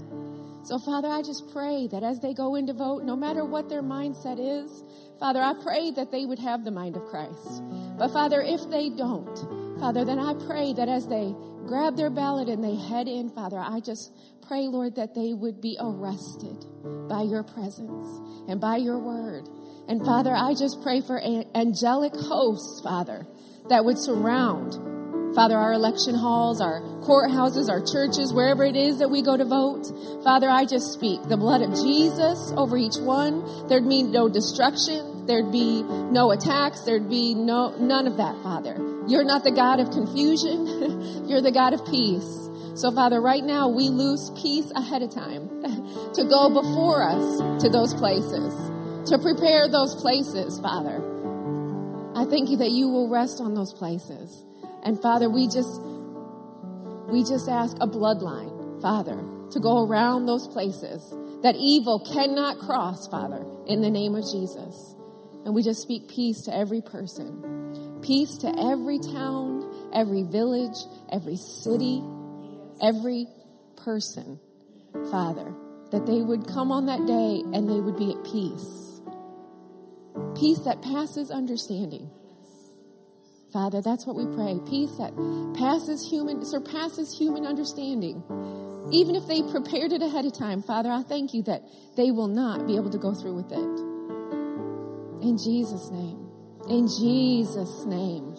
So, 0.62 0.78
Father, 0.78 1.08
I 1.08 1.22
just 1.22 1.50
pray 1.52 1.88
that 1.90 2.02
as 2.02 2.20
they 2.20 2.34
go 2.34 2.54
in 2.54 2.66
to 2.66 2.74
vote, 2.74 3.02
no 3.02 3.16
matter 3.16 3.44
what 3.44 3.68
their 3.68 3.82
mindset 3.82 4.38
is, 4.38 4.84
Father, 5.18 5.40
I 5.40 5.54
pray 5.62 5.90
that 5.92 6.12
they 6.12 6.26
would 6.26 6.38
have 6.38 6.64
the 6.64 6.70
mind 6.70 6.96
of 6.96 7.04
Christ. 7.06 7.62
But, 7.98 8.08
Father, 8.08 8.42
if 8.42 8.68
they 8.70 8.90
don't, 8.90 9.36
Father, 9.80 10.04
then 10.04 10.18
I 10.18 10.34
pray 10.46 10.74
that 10.74 10.88
as 10.88 11.08
they 11.08 11.34
grab 11.66 11.96
their 11.96 12.10
ballot 12.10 12.48
and 12.48 12.62
they 12.62 12.76
head 12.76 13.08
in, 13.08 13.30
Father, 13.30 13.58
I 13.58 13.80
just 13.80 14.12
pray, 14.46 14.68
Lord, 14.68 14.96
that 14.96 15.14
they 15.14 15.32
would 15.32 15.60
be 15.60 15.76
arrested 15.80 16.66
by 17.08 17.22
your 17.22 17.42
presence 17.42 18.20
and 18.48 18.60
by 18.60 18.76
your 18.76 18.98
word. 18.98 19.48
And 19.90 20.04
Father, 20.04 20.32
I 20.32 20.54
just 20.54 20.82
pray 20.82 21.00
for 21.00 21.20
angelic 21.52 22.14
hosts, 22.14 22.80
Father, 22.80 23.26
that 23.70 23.84
would 23.84 23.98
surround, 23.98 25.34
Father, 25.34 25.56
our 25.56 25.72
election 25.72 26.14
halls, 26.14 26.60
our 26.60 26.80
courthouses, 27.02 27.68
our 27.68 27.80
churches, 27.80 28.32
wherever 28.32 28.62
it 28.62 28.76
is 28.76 29.00
that 29.00 29.10
we 29.10 29.20
go 29.20 29.36
to 29.36 29.44
vote. 29.44 29.90
Father, 30.22 30.48
I 30.48 30.64
just 30.64 30.92
speak 30.92 31.20
the 31.24 31.36
blood 31.36 31.62
of 31.62 31.74
Jesus 31.74 32.52
over 32.56 32.76
each 32.76 32.98
one. 32.98 33.42
There'd 33.66 33.88
be 33.88 34.04
no 34.04 34.28
destruction. 34.28 35.26
There'd 35.26 35.50
be 35.50 35.82
no 35.82 36.30
attacks. 36.30 36.82
There'd 36.82 37.10
be 37.10 37.34
no, 37.34 37.76
none 37.76 38.06
of 38.06 38.16
that, 38.18 38.40
Father. 38.44 38.76
You're 39.08 39.24
not 39.24 39.42
the 39.42 39.50
God 39.50 39.80
of 39.80 39.90
confusion. 39.90 41.26
You're 41.28 41.42
the 41.42 41.50
God 41.50 41.72
of 41.72 41.84
peace. 41.86 42.48
So, 42.76 42.92
Father, 42.92 43.20
right 43.20 43.42
now 43.42 43.68
we 43.68 43.88
lose 43.88 44.30
peace 44.40 44.70
ahead 44.70 45.02
of 45.02 45.12
time 45.12 45.48
to 46.14 46.24
go 46.24 46.48
before 46.48 47.02
us 47.02 47.62
to 47.62 47.68
those 47.68 47.92
places, 47.92 48.69
to 49.10 49.18
prepare 49.18 49.68
those 49.68 49.96
places, 49.96 50.60
Father. 50.60 51.02
I 52.14 52.24
thank 52.26 52.48
you 52.48 52.58
that 52.58 52.70
you 52.70 52.88
will 52.88 53.08
rest 53.08 53.40
on 53.40 53.54
those 53.54 53.72
places. 53.72 54.44
And 54.84 55.02
Father, 55.02 55.28
we 55.28 55.46
just, 55.46 55.82
we 57.08 57.24
just 57.24 57.48
ask 57.48 57.76
a 57.80 57.88
bloodline, 57.88 58.80
Father, 58.80 59.18
to 59.50 59.58
go 59.58 59.84
around 59.84 60.26
those 60.26 60.46
places 60.46 61.12
that 61.42 61.56
evil 61.56 61.98
cannot 61.98 62.60
cross, 62.60 63.08
Father, 63.08 63.44
in 63.66 63.80
the 63.80 63.90
name 63.90 64.14
of 64.14 64.22
Jesus. 64.30 64.94
And 65.44 65.56
we 65.56 65.64
just 65.64 65.82
speak 65.82 66.08
peace 66.08 66.42
to 66.42 66.54
every 66.54 66.80
person, 66.80 67.98
peace 68.02 68.36
to 68.38 68.48
every 68.48 69.00
town, 69.00 69.90
every 69.92 70.22
village, 70.22 70.78
every 71.10 71.36
city, 71.36 72.00
every 72.80 73.26
person, 73.76 74.38
Father, 75.10 75.52
that 75.90 76.06
they 76.06 76.20
would 76.20 76.46
come 76.46 76.70
on 76.70 76.86
that 76.86 77.04
day 77.06 77.42
and 77.52 77.68
they 77.68 77.80
would 77.80 77.96
be 77.96 78.12
at 78.12 78.22
peace. 78.22 78.89
Peace 80.34 80.60
that 80.60 80.82
passes 80.82 81.30
understanding. 81.30 82.10
Father, 83.52 83.82
that's 83.82 84.06
what 84.06 84.16
we 84.16 84.26
pray. 84.26 84.60
Peace 84.68 84.96
that 84.98 85.12
passes 85.56 86.08
human, 86.08 86.44
surpasses 86.44 87.16
human 87.16 87.46
understanding. 87.46 88.22
Even 88.92 89.16
if 89.16 89.26
they 89.26 89.42
prepared 89.42 89.92
it 89.92 90.02
ahead 90.02 90.24
of 90.24 90.32
time, 90.32 90.62
Father, 90.62 90.90
I 90.90 91.02
thank 91.02 91.34
you 91.34 91.42
that 91.44 91.62
they 91.96 92.10
will 92.10 92.28
not 92.28 92.66
be 92.66 92.76
able 92.76 92.90
to 92.90 92.98
go 92.98 93.14
through 93.14 93.34
with 93.34 93.52
it. 93.52 93.90
In 95.22 95.36
Jesus' 95.36 95.90
name. 95.90 96.28
In 96.68 96.86
Jesus' 96.86 97.84
name. 97.86 98.36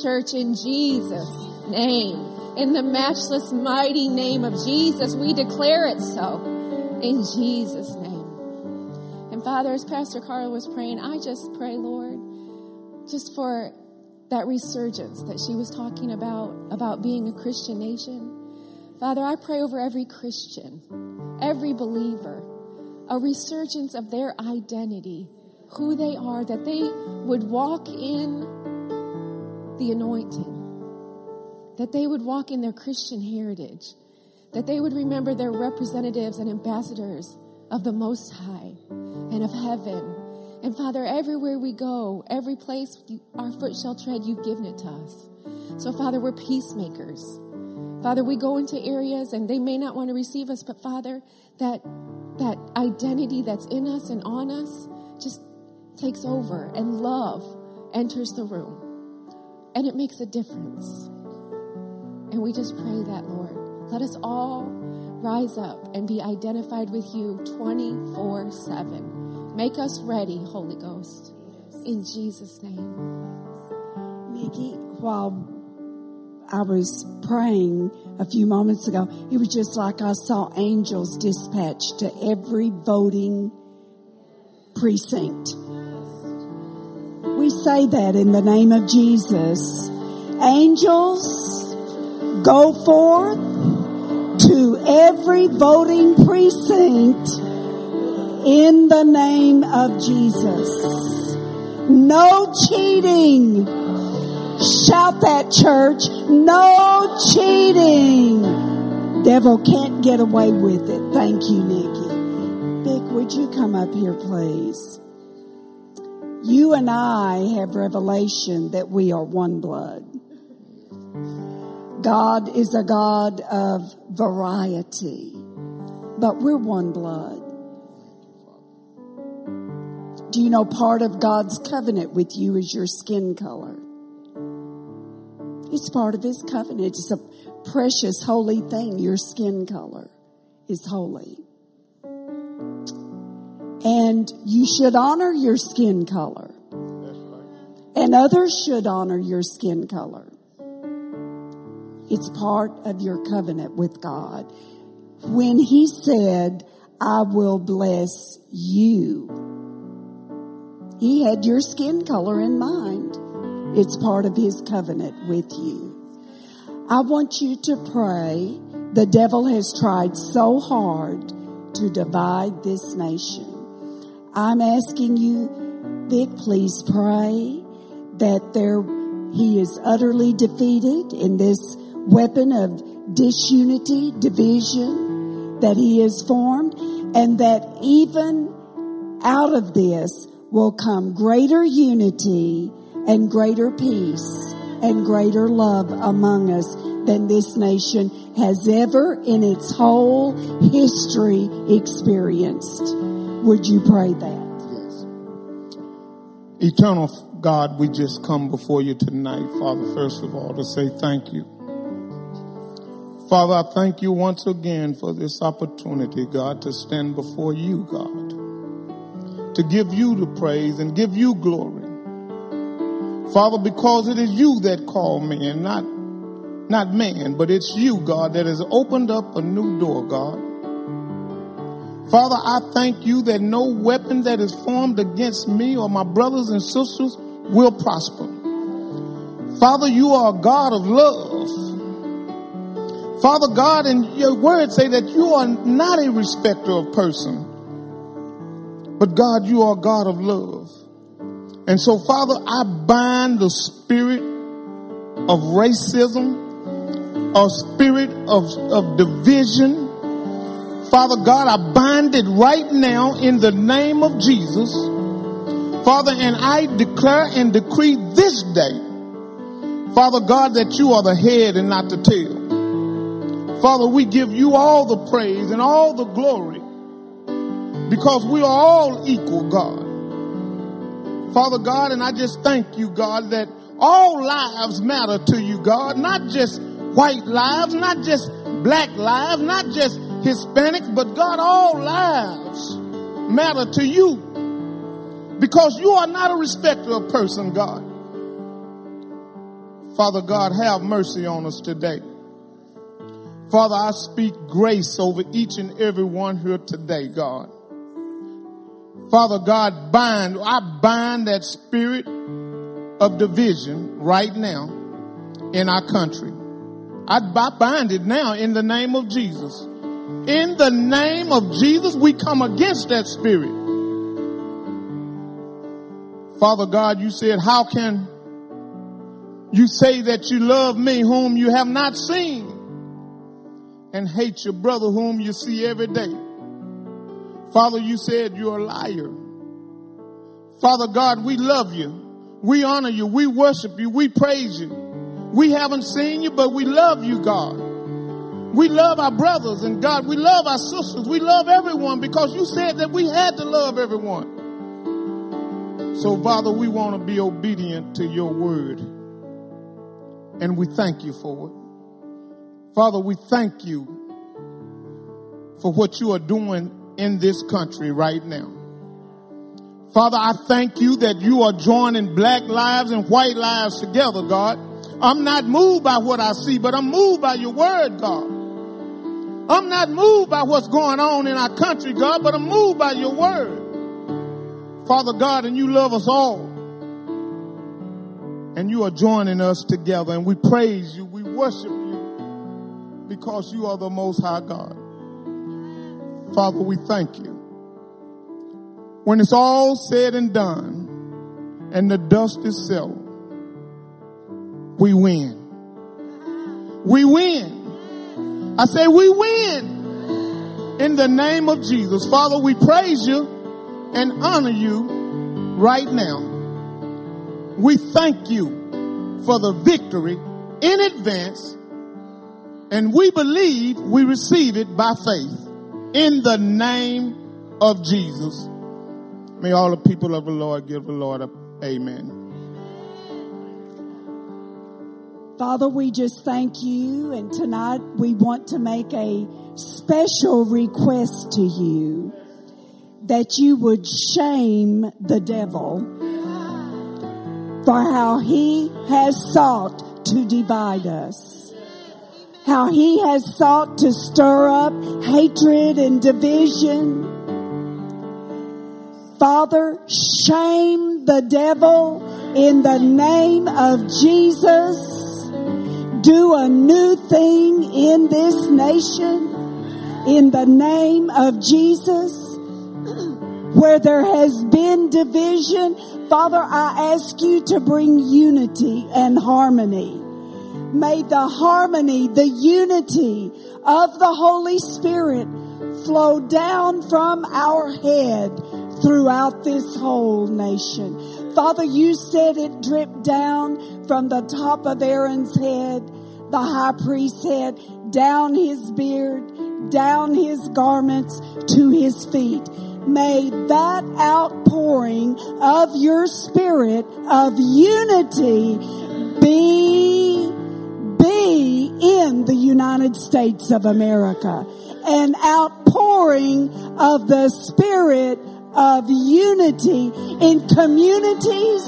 Church, 0.00 0.34
in 0.34 0.54
Jesus' 0.54 1.68
name. 1.68 2.18
In 2.56 2.72
the 2.72 2.82
matchless, 2.82 3.52
mighty 3.52 4.08
name 4.08 4.44
of 4.44 4.52
Jesus, 4.64 5.14
we 5.14 5.32
declare 5.32 5.86
it 5.86 6.00
so. 6.00 6.42
In 7.02 7.24
Jesus' 7.24 7.94
name. 7.96 8.09
Um, 9.40 9.46
and 9.46 9.54
Father, 9.54 9.72
as 9.72 9.84
Pastor 9.84 10.20
Carla 10.20 10.50
was 10.50 10.68
praying, 10.68 11.00
I 11.00 11.16
just 11.16 11.54
pray, 11.56 11.72
Lord, 11.72 13.08
just 13.08 13.34
for 13.34 13.72
that 14.28 14.46
resurgence 14.46 15.22
that 15.24 15.40
she 15.40 15.54
was 15.54 15.70
talking 15.70 16.12
about, 16.12 16.52
about 16.70 17.02
being 17.02 17.26
a 17.28 17.32
Christian 17.32 17.78
nation. 17.78 18.36
Father, 19.00 19.22
I 19.22 19.36
pray 19.36 19.62
over 19.62 19.80
every 19.80 20.04
Christian, 20.04 20.82
every 21.40 21.72
believer, 21.72 22.44
a 23.08 23.18
resurgence 23.18 23.94
of 23.94 24.10
their 24.10 24.34
identity, 24.38 25.26
who 25.70 25.96
they 25.96 26.16
are, 26.16 26.44
that 26.44 26.64
they 26.66 26.82
would 27.24 27.44
walk 27.44 27.88
in 27.88 28.40
the 29.78 29.90
anointing, 29.90 31.74
that 31.78 31.92
they 31.92 32.06
would 32.06 32.22
walk 32.22 32.50
in 32.50 32.60
their 32.60 32.74
Christian 32.74 33.22
heritage, 33.22 33.94
that 34.52 34.66
they 34.66 34.80
would 34.80 34.92
remember 34.92 35.34
their 35.34 35.52
representatives 35.52 36.38
and 36.38 36.50
ambassadors 36.50 37.38
of 37.70 37.84
the 37.84 37.92
Most 37.92 38.32
High 38.32 38.74
and 38.88 39.42
of 39.42 39.52
heaven 39.52 40.20
and 40.62 40.76
Father, 40.76 41.06
everywhere 41.06 41.58
we 41.58 41.72
go, 41.72 42.22
every 42.28 42.54
place 42.54 42.98
our 43.34 43.50
foot 43.52 43.74
shall 43.74 43.94
tread, 43.94 44.24
you've 44.24 44.44
given 44.44 44.66
it 44.66 44.76
to 44.78 44.88
us. 44.88 45.26
So, 45.82 45.92
Father, 45.92 46.20
we're 46.20 46.32
peacemakers. 46.32 47.40
Father, 48.02 48.22
we 48.22 48.36
go 48.36 48.58
into 48.58 48.78
areas 48.78 49.32
and 49.32 49.48
they 49.48 49.58
may 49.58 49.78
not 49.78 49.96
want 49.96 50.08
to 50.08 50.14
receive 50.14 50.50
us, 50.50 50.62
but 50.62 50.82
Father, 50.82 51.22
that 51.58 51.80
that 52.38 52.56
identity 52.76 53.42
that's 53.42 53.66
in 53.66 53.86
us 53.86 54.08
and 54.08 54.22
on 54.24 54.50
us 54.50 54.88
just 55.22 55.42
takes 55.96 56.24
over 56.24 56.70
and 56.74 57.00
love 57.00 57.44
enters 57.94 58.32
the 58.32 58.44
room. 58.44 58.76
And 59.74 59.86
it 59.86 59.94
makes 59.94 60.20
a 60.20 60.26
difference. 60.26 61.06
And 62.32 62.40
we 62.40 62.52
just 62.52 62.74
pray 62.76 63.02
that, 63.12 63.24
Lord. 63.28 63.90
Let 63.90 64.02
us 64.02 64.16
all 64.22 64.64
rise 65.22 65.58
up 65.58 65.94
and 65.94 66.08
be 66.08 66.20
identified 66.20 66.90
with 66.90 67.06
you 67.14 67.38
24 67.58 68.50
7. 68.50 69.56
Make 69.56 69.78
us 69.78 70.00
ready, 70.02 70.38
Holy 70.38 70.76
Ghost. 70.76 71.34
In 71.84 72.04
Jesus' 72.04 72.62
name. 72.62 73.40
Nikki, 74.32 74.72
while 75.00 75.46
I 76.50 76.62
was 76.62 77.04
praying 77.26 77.90
a 78.18 78.24
few 78.24 78.46
moments 78.46 78.88
ago, 78.88 79.08
it 79.30 79.36
was 79.36 79.48
just 79.48 79.76
like 79.76 80.00
I 80.00 80.12
saw 80.12 80.50
angels 80.56 81.18
dispatched 81.18 81.98
to 82.00 82.10
every 82.30 82.70
voting 82.70 83.52
precinct. 84.74 85.54
We 87.36 87.50
say 87.50 87.86
that 87.86 88.16
in 88.16 88.32
the 88.32 88.42
name 88.42 88.72
of 88.72 88.88
Jesus. 88.88 89.88
Angels, 90.40 91.74
go 92.42 92.72
forth 92.84 93.69
every 94.86 95.46
voting 95.46 96.14
precinct 96.24 97.28
in 98.46 98.88
the 98.88 99.04
name 99.04 99.64
of 99.64 100.00
Jesus. 100.00 101.34
No 101.88 102.52
cheating. 102.68 103.66
Shout 104.86 105.20
that 105.22 105.50
church. 105.50 106.02
No 106.28 107.18
cheating. 107.32 108.42
Devil 109.22 109.58
can't 109.58 110.02
get 110.02 110.20
away 110.20 110.50
with 110.50 110.88
it. 110.88 111.12
Thank 111.12 111.42
you, 111.44 111.62
Nikki. 111.64 112.10
Vic, 112.84 113.02
would 113.12 113.32
you 113.32 113.48
come 113.50 113.74
up 113.74 113.92
here, 113.94 114.14
please? 114.14 115.00
You 116.42 116.72
and 116.72 116.88
I 116.88 117.36
have 117.58 117.74
revelation 117.74 118.70
that 118.70 118.88
we 118.88 119.12
are 119.12 119.22
one 119.22 119.60
blood. 119.60 120.04
God 122.02 122.56
is 122.56 122.74
a 122.74 122.82
God 122.82 123.40
of 123.40 123.82
variety, 124.10 125.32
but 126.18 126.38
we're 126.38 126.56
one 126.56 126.92
blood. 126.92 127.50
Do 130.32 130.40
you 130.40 130.48
know 130.48 130.64
part 130.64 131.02
of 131.02 131.20
God's 131.20 131.58
covenant 131.58 132.12
with 132.12 132.30
you 132.36 132.56
is 132.56 132.72
your 132.74 132.86
skin 132.86 133.34
color? 133.34 133.76
It's 135.72 135.90
part 135.90 136.14
of 136.14 136.22
His 136.22 136.42
covenant. 136.50 136.86
It's 136.86 137.12
a 137.12 137.18
precious, 137.70 138.22
holy 138.24 138.60
thing. 138.60 138.98
Your 138.98 139.16
skin 139.16 139.66
color 139.66 140.08
is 140.68 140.86
holy. 140.88 141.36
And 143.84 144.30
you 144.46 144.66
should 144.66 144.94
honor 144.94 145.32
your 145.32 145.56
skin 145.56 146.06
color. 146.06 146.54
And 147.94 148.14
others 148.14 148.62
should 148.64 148.86
honor 148.86 149.18
your 149.18 149.42
skin 149.42 149.86
color. 149.86 150.30
It's 152.10 152.28
part 152.30 152.72
of 152.84 153.00
your 153.00 153.24
covenant 153.24 153.76
with 153.76 154.00
God. 154.00 154.52
When 155.22 155.58
He 155.58 155.86
said, 155.86 156.64
I 157.00 157.22
will 157.22 157.58
bless 157.58 158.38
you 158.50 159.50
he 161.00 161.24
had 161.24 161.46
your 161.46 161.62
skin 161.62 162.04
color 162.04 162.42
in 162.42 162.58
mind. 162.58 163.16
It's 163.74 163.96
part 163.96 164.26
of 164.26 164.36
his 164.36 164.62
covenant 164.68 165.28
with 165.28 165.50
you. 165.50 165.96
I 166.90 167.00
want 167.00 167.40
you 167.40 167.56
to 167.56 167.76
pray. 167.90 168.60
The 168.92 169.06
devil 169.06 169.46
has 169.46 169.72
tried 169.80 170.14
so 170.14 170.60
hard 170.60 171.26
to 171.76 171.88
divide 171.88 172.62
this 172.62 172.94
nation. 172.94 173.48
I'm 174.34 174.60
asking 174.60 175.16
you, 175.16 175.48
Vic, 176.10 176.36
please 176.36 176.82
pray 176.84 177.64
that 178.18 178.52
there, 178.52 178.82
he 179.32 179.58
is 179.58 179.80
utterly 179.82 180.34
defeated 180.34 181.14
in 181.14 181.38
this 181.38 181.76
weapon 182.06 182.52
of 182.52 183.14
disunity, 183.14 184.12
division 184.18 185.60
that 185.60 185.76
he 185.76 186.00
has 186.00 186.22
formed, 186.26 186.74
and 187.14 187.38
that 187.38 187.62
even 187.82 188.48
out 189.22 189.52
of 189.52 189.74
this, 189.74 190.26
will 190.50 190.72
come 190.72 191.14
greater 191.14 191.64
unity 191.64 192.72
and 193.06 193.30
greater 193.30 193.70
peace 193.70 194.52
and 194.82 195.04
greater 195.04 195.48
love 195.48 195.90
among 195.92 196.50
us 196.50 196.74
than 197.06 197.28
this 197.28 197.56
nation 197.56 198.10
has 198.36 198.68
ever 198.68 199.14
in 199.24 199.42
its 199.42 199.74
whole 199.76 200.32
history 200.60 201.48
experienced. 201.68 202.94
Would 203.44 203.66
you 203.66 203.80
pray 203.80 204.12
that? 204.12 204.50
Yes. 206.60 206.72
Eternal 206.72 207.38
God, 207.40 207.78
we 207.78 207.88
just 207.88 208.24
come 208.24 208.50
before 208.50 208.82
you 208.82 208.94
tonight, 208.94 209.48
Father, 209.58 209.94
first 209.94 210.22
of 210.22 210.34
all, 210.34 210.54
to 210.54 210.64
say 210.64 210.88
thank 211.00 211.32
you. 211.32 211.59
Father, 213.30 213.54
I 213.54 213.72
thank 213.72 214.02
you 214.02 214.12
once 214.12 214.46
again 214.46 214.94
for 214.94 215.14
this 215.14 215.40
opportunity, 215.40 216.26
God, 216.26 216.60
to 216.62 216.72
stand 216.72 217.14
before 217.14 217.54
you, 217.54 217.86
God 217.90 218.40
to 219.54 219.62
give 219.64 219.92
you 219.92 220.14
the 220.14 220.26
praise 220.38 220.78
and 220.78 220.94
give 220.94 221.16
you 221.16 221.34
glory. 221.34 221.82
Father, 223.32 223.58
because 223.58 224.08
it 224.08 224.18
is 224.18 224.30
you 224.30 224.60
that 224.60 224.86
call 224.86 225.20
me 225.20 225.48
and 225.48 225.62
not, 225.62 225.84
not 226.70 226.94
man, 226.94 227.36
but 227.36 227.50
it's 227.50 227.74
you, 227.76 228.00
God, 228.00 228.32
that 228.34 228.46
has 228.46 228.62
opened 228.70 229.10
up 229.10 229.36
a 229.36 229.42
new 229.42 229.78
door, 229.78 230.06
God. 230.06 230.38
Father, 232.10 232.36
I 232.36 232.72
thank 232.72 233.06
you 233.06 233.22
that 233.22 233.40
no 233.40 233.70
weapon 233.70 234.22
that 234.24 234.40
is 234.40 234.52
formed 234.64 234.98
against 234.98 235.46
me 235.48 235.76
or 235.76 235.88
my 235.88 236.04
brothers 236.04 236.48
and 236.48 236.62
sisters 236.62 237.16
will 237.50 237.72
prosper. 237.72 238.26
Father, 239.58 239.88
you 239.88 240.10
are 240.10 240.34
a 240.36 240.40
God 240.40 240.72
of 240.72 240.86
love. 240.86 241.39
Father 243.22 243.48
God, 243.54 243.84
and 243.84 244.16
your 244.16 244.34
words 244.34 244.76
say 244.76 244.88
that 244.88 245.04
you 245.04 245.34
are 245.34 245.46
not 245.46 245.98
a 245.98 246.10
respecter 246.10 246.72
of 246.72 246.92
person. 246.92 247.44
But 248.98 249.14
God, 249.14 249.44
you 249.44 249.62
are 249.62 249.76
God 249.76 250.06
of 250.06 250.20
love. 250.20 250.70
And 251.68 251.78
so, 251.78 251.98
Father, 251.98 252.34
I 252.34 252.64
bind 252.86 253.38
the 253.38 253.50
spirit 253.50 254.20
of 254.20 255.40
racism, 255.52 257.36
a 257.36 257.48
spirit 257.48 258.10
of, 258.28 258.44
of 258.72 258.96
division. 258.96 259.88
Father 260.90 261.22
God, 261.22 261.46
I 261.46 261.72
bind 261.72 262.14
it 262.14 262.24
right 262.26 262.72
now 262.72 263.16
in 263.16 263.38
the 263.38 263.52
name 263.52 264.02
of 264.02 264.18
Jesus. 264.18 264.72
Father, 265.84 266.12
and 266.12 266.36
I 266.36 266.66
declare 266.76 267.28
and 267.36 267.52
decree 267.52 267.96
this 268.16 268.42
day, 268.42 268.74
Father 269.94 270.20
God, 270.20 270.54
that 270.54 270.76
you 270.78 270.92
are 270.92 271.02
the 271.02 271.14
head 271.14 271.56
and 271.56 271.68
not 271.68 271.88
the 271.88 272.02
tail. 272.02 272.39
Father, 273.60 273.86
we 273.86 274.06
give 274.06 274.32
you 274.32 274.54
all 274.54 274.86
the 274.86 275.10
praise 275.10 275.50
and 275.50 275.60
all 275.60 275.94
the 275.94 276.04
glory 276.04 276.60
because 277.90 278.24
we 278.24 278.40
are 278.40 278.46
all 278.46 279.06
equal, 279.06 279.50
God. 279.50 279.90
Father 281.34 281.58
God, 281.58 281.92
and 281.92 282.02
I 282.02 282.12
just 282.12 282.42
thank 282.42 282.78
you, 282.78 282.88
God, 282.90 283.30
that 283.30 283.48
all 283.78 284.24
lives 284.24 284.80
matter 284.80 285.18
to 285.26 285.40
you, 285.40 285.58
God, 285.62 285.98
not 285.98 286.28
just 286.30 286.60
white 286.60 287.24
lives, 287.24 287.74
not 287.74 288.02
just 288.04 288.30
black 288.62 288.90
lives, 288.90 289.42
not 289.42 289.66
just 289.66 289.98
Hispanics, 290.22 290.94
but 290.94 291.14
God, 291.14 291.38
all 291.38 291.78
lives 291.78 292.76
matter 293.30 293.70
to 293.72 293.86
you 293.86 294.16
because 295.38 295.78
you 295.80 295.90
are 295.90 296.06
not 296.06 296.30
a 296.30 296.36
respecter 296.36 296.92
of 296.92 297.10
person, 297.10 297.52
God. 297.52 297.84
Father 299.96 300.22
God, 300.22 300.52
have 300.52 300.82
mercy 300.82 301.26
on 301.26 301.46
us 301.46 301.60
today. 301.60 302.00
Father, 303.50 303.74
I 303.74 303.90
speak 303.90 304.32
grace 304.48 304.98
over 305.00 305.22
each 305.32 305.58
and 305.58 305.80
every 305.80 306.04
one 306.04 306.36
here 306.36 306.58
today, 306.58 307.08
God. 307.08 307.50
Father 309.10 309.40
God, 309.40 309.90
bind, 309.90 310.38
I 310.40 310.78
bind 310.80 311.26
that 311.26 311.42
spirit 311.42 312.06
of 313.00 313.18
division 313.18 313.98
right 313.98 314.32
now 314.36 314.68
in 315.52 315.68
our 315.68 315.84
country. 315.84 316.32
I 317.08 317.18
bind 317.58 317.90
it 317.90 318.02
now 318.02 318.34
in 318.34 318.52
the 318.52 318.62
name 318.62 318.94
of 318.94 319.08
Jesus. 319.08 319.62
In 319.62 320.56
the 320.56 320.70
name 320.70 321.32
of 321.32 321.50
Jesus, 321.58 321.96
we 321.96 322.12
come 322.12 322.42
against 322.42 322.88
that 322.90 323.08
spirit. 323.08 323.50
Father 326.38 326.66
God, 326.66 327.00
you 327.00 327.10
said, 327.10 327.40
how 327.44 327.64
can 327.64 328.06
you 329.52 329.66
say 329.66 330.02
that 330.02 330.30
you 330.30 330.38
love 330.38 330.78
me 330.78 331.00
whom 331.00 331.36
you 331.36 331.50
have 331.50 331.66
not 331.66 331.96
seen 331.96 332.59
and 333.92 334.08
hate 334.08 334.44
your 334.44 334.54
brother 334.54 334.86
whom 334.86 335.20
you 335.20 335.32
see 335.32 335.66
every 335.66 335.86
day? 335.86 336.12
Father, 337.52 337.78
you 337.78 337.96
said 337.96 338.36
you're 338.36 338.58
a 338.58 338.64
liar. 338.64 339.10
Father 340.60 340.86
God, 340.92 341.24
we 341.24 341.36
love 341.36 341.72
you. 341.72 342.38
We 342.42 342.62
honor 342.64 342.88
you. 342.88 343.06
We 343.06 343.26
worship 343.26 343.78
you. 343.78 343.90
We 343.90 344.08
praise 344.08 344.60
you. 344.60 344.68
We 345.32 345.50
haven't 345.52 345.82
seen 345.82 346.22
you, 346.22 346.30
but 346.30 346.52
we 346.52 346.64
love 346.64 347.04
you, 347.04 347.20
God. 347.22 347.70
We 348.54 348.68
love 348.68 348.98
our 348.98 349.12
brothers 349.12 349.62
and 349.62 349.80
God, 349.80 350.06
we 350.08 350.16
love 350.16 350.46
our 350.46 350.58
sisters. 350.58 351.06
We 351.08 351.20
love 351.20 351.48
everyone 351.48 352.00
because 352.00 352.34
you 352.34 352.44
said 352.44 352.78
that 352.78 352.90
we 352.90 353.06
had 353.06 353.36
to 353.36 353.44
love 353.44 353.78
everyone. 353.78 354.38
So, 356.02 356.20
Father, 356.20 356.50
we 356.50 356.66
want 356.66 356.98
to 356.98 357.04
be 357.04 357.20
obedient 357.20 357.94
to 357.96 358.04
your 358.04 358.32
word. 358.32 358.80
And 360.40 360.56
we 360.56 360.66
thank 360.66 361.04
you 361.04 361.12
for 361.12 361.48
it. 361.48 361.59
Father, 362.74 362.98
we 362.98 363.16
thank 363.28 363.64
you 363.64 363.84
for 365.60 365.72
what 365.72 366.00
you 366.00 366.12
are 366.12 366.18
doing 366.18 366.94
in 366.96 367.18
this 367.18 367.42
country 367.50 367.90
right 367.90 368.24
now. 368.24 368.56
Father, 369.92 370.16
I 370.16 370.34
thank 370.46 370.80
you 370.80 370.96
that 370.98 371.16
you 371.20 371.42
are 371.42 371.52
joining 371.52 372.14
black 372.14 372.42
lives 372.42 372.92
and 372.92 373.08
white 373.08 373.34
lives 373.34 373.80
together, 373.80 374.22
God. 374.22 374.58
I'm 375.02 375.24
not 375.24 375.44
moved 375.44 375.82
by 375.82 375.98
what 375.98 376.20
I 376.20 376.32
see, 376.32 376.58
but 376.58 376.74
I'm 376.74 376.90
moved 376.90 377.20
by 377.20 377.34
your 377.34 377.52
word, 377.52 377.98
God. 378.00 378.24
I'm 379.50 379.68
not 379.68 379.90
moved 379.90 380.30
by 380.30 380.44
what's 380.44 380.68
going 380.68 381.00
on 381.00 381.26
in 381.26 381.36
our 381.36 381.52
country, 381.56 381.92
God, 381.92 382.22
but 382.22 382.34
I'm 382.34 382.48
moved 382.48 382.78
by 382.78 382.92
your 382.92 383.12
word. 383.12 384.86
Father 384.86 385.12
God, 385.14 385.44
and 385.44 385.56
you 385.56 385.66
love 385.66 385.92
us 385.92 386.06
all. 386.06 386.46
And 388.56 388.70
you 388.70 388.84
are 388.84 388.90
joining 388.90 389.40
us 389.40 389.64
together, 389.64 390.12
and 390.12 390.24
we 390.24 390.36
praise 390.36 390.96
you, 390.96 391.04
we 391.04 391.24
worship 391.24 391.64
you, 391.64 391.79
because 393.10 393.52
you 393.52 393.66
are 393.66 393.76
the 393.76 393.90
Most 393.90 394.22
High 394.22 394.40
God. 394.40 394.76
Father, 396.32 396.60
we 396.60 396.76
thank 396.76 397.18
you. 397.18 397.32
When 399.02 399.18
it's 399.18 399.32
all 399.32 399.74
said 399.74 400.14
and 400.14 400.32
done, 400.32 401.70
and 401.72 401.90
the 401.90 401.98
dust 401.98 402.38
is 402.44 402.68
settled, 402.68 402.98
we 404.78 404.94
win. 404.94 405.36
We 406.84 407.04
win. 407.04 408.54
I 408.58 408.66
say 408.66 408.86
we 408.86 409.08
win 409.08 410.78
in 410.80 410.94
the 410.94 411.08
name 411.08 411.48
of 411.48 411.62
Jesus. 411.62 412.08
Father, 412.08 412.38
we 412.38 412.54
praise 412.54 413.08
you 413.08 413.26
and 413.92 414.22
honor 414.22 414.50
you 414.50 414.82
right 415.58 415.90
now. 415.90 416.20
We 417.58 417.76
thank 417.76 418.30
you 418.30 418.46
for 419.26 419.40
the 419.40 419.52
victory 419.64 420.16
in 420.60 420.80
advance 420.80 421.56
and 422.70 422.92
we 422.92 423.10
believe 423.10 423.78
we 423.78 424.04
receive 424.04 424.56
it 424.56 424.76
by 424.76 424.92
faith 425.04 425.48
in 425.94 426.22
the 426.22 426.36
name 426.38 427.58
of 427.60 427.84
Jesus. 427.84 428.48
May 429.40 429.52
all 429.52 429.70
the 429.70 429.82
people 429.88 430.14
of 430.14 430.24
the 430.24 430.30
Lord 430.30 430.66
give 430.68 430.84
the 430.84 430.92
Lord 430.92 431.22
a 431.22 431.30
amen. 431.64 432.16
Father, 435.38 435.68
we 435.68 435.90
just 435.90 436.24
thank 436.24 436.62
you 436.62 437.12
and 437.12 437.32
tonight 437.32 437.80
we 437.96 438.14
want 438.14 438.46
to 438.48 438.58
make 438.58 438.92
a 438.92 439.26
special 439.56 440.44
request 440.44 441.32
to 441.32 441.40
you 441.40 442.12
that 443.04 443.38
you 443.38 443.56
would 443.56 443.86
shame 444.14 444.82
the 445.00 445.18
devil 445.18 445.80
for 447.64 447.80
how 447.92 448.18
he 448.18 448.68
has 448.88 449.16
sought 449.32 450.04
to 450.04 450.26
divide 450.28 450.86
us. 450.86 451.39
How 452.50 452.66
he 452.68 452.98
has 452.98 453.36
sought 453.36 453.78
to 453.78 453.92
stir 453.92 454.48
up 454.48 454.72
hatred 455.04 455.78
and 455.78 456.02
division. 456.02 457.04
Father, 459.20 459.78
shame 459.86 461.04
the 461.04 461.20
devil 461.20 462.02
in 462.34 462.64
the 462.64 462.80
name 462.80 463.46
of 463.46 463.86
Jesus. 464.02 464.76
Do 466.02 466.34
a 466.34 466.48
new 466.48 466.96
thing 466.96 467.72
in 467.72 468.08
this 468.08 468.46
nation 468.48 469.28
in 470.08 470.32
the 470.32 470.44
name 470.44 471.08
of 471.08 471.38
Jesus 471.40 472.12
where 473.54 473.78
there 473.78 474.04
has 474.04 474.44
been 474.46 474.90
division, 474.90 475.76
Father, 476.08 476.42
I 476.42 476.94
ask 476.94 477.20
you 477.20 477.44
to 477.44 477.60
bring 477.60 478.00
unity 478.00 478.88
and 478.92 479.16
harmony. 479.16 479.99
May 480.72 481.02
the 481.02 481.28
harmony, 481.28 482.08
the 482.08 482.28
unity 482.28 483.32
of 483.64 483.98
the 483.98 484.12
Holy 484.12 484.58
Spirit 484.58 485.26
flow 485.84 486.20
down 486.20 486.88
from 486.88 487.24
our 487.24 487.70
head 487.70 488.36
throughout 488.82 489.44
this 489.44 489.76
whole 489.76 490.26
nation. 490.26 491.34
Father, 491.34 491.64
you 491.64 491.94
said 491.94 492.36
it 492.36 492.62
dripped 492.62 493.02
down 493.02 493.86
from 493.86 494.08
the 494.08 494.22
top 494.22 494.66
of 494.66 494.82
Aaron's 494.82 495.34
head, 495.36 495.86
the 496.30 496.40
high 496.40 496.72
priest's 496.84 497.24
head, 497.24 497.58
down 497.90 498.34
his 498.34 498.70
beard, 498.72 499.70
down 499.70 500.14
his 500.14 500.48
garments 500.48 501.20
to 501.54 501.70
his 501.70 502.04
feet 502.06 502.48
may 502.86 503.30
that 503.30 503.84
outpouring 503.98 505.18
of 505.40 505.70
your 505.76 506.06
spirit 506.06 506.86
of 507.08 507.34
unity 507.38 508.56
be, 509.20 509.59
in 511.80 512.24
the 512.24 512.34
United 512.34 512.96
States 512.96 513.50
of 513.50 513.64
America. 513.64 514.46
An 514.86 515.14
outpouring 515.24 516.50
of 516.78 517.08
the 517.08 517.28
spirit 517.28 518.18
of 518.54 518.84
unity 518.88 519.92
in 520.20 520.48
communities 520.48 521.64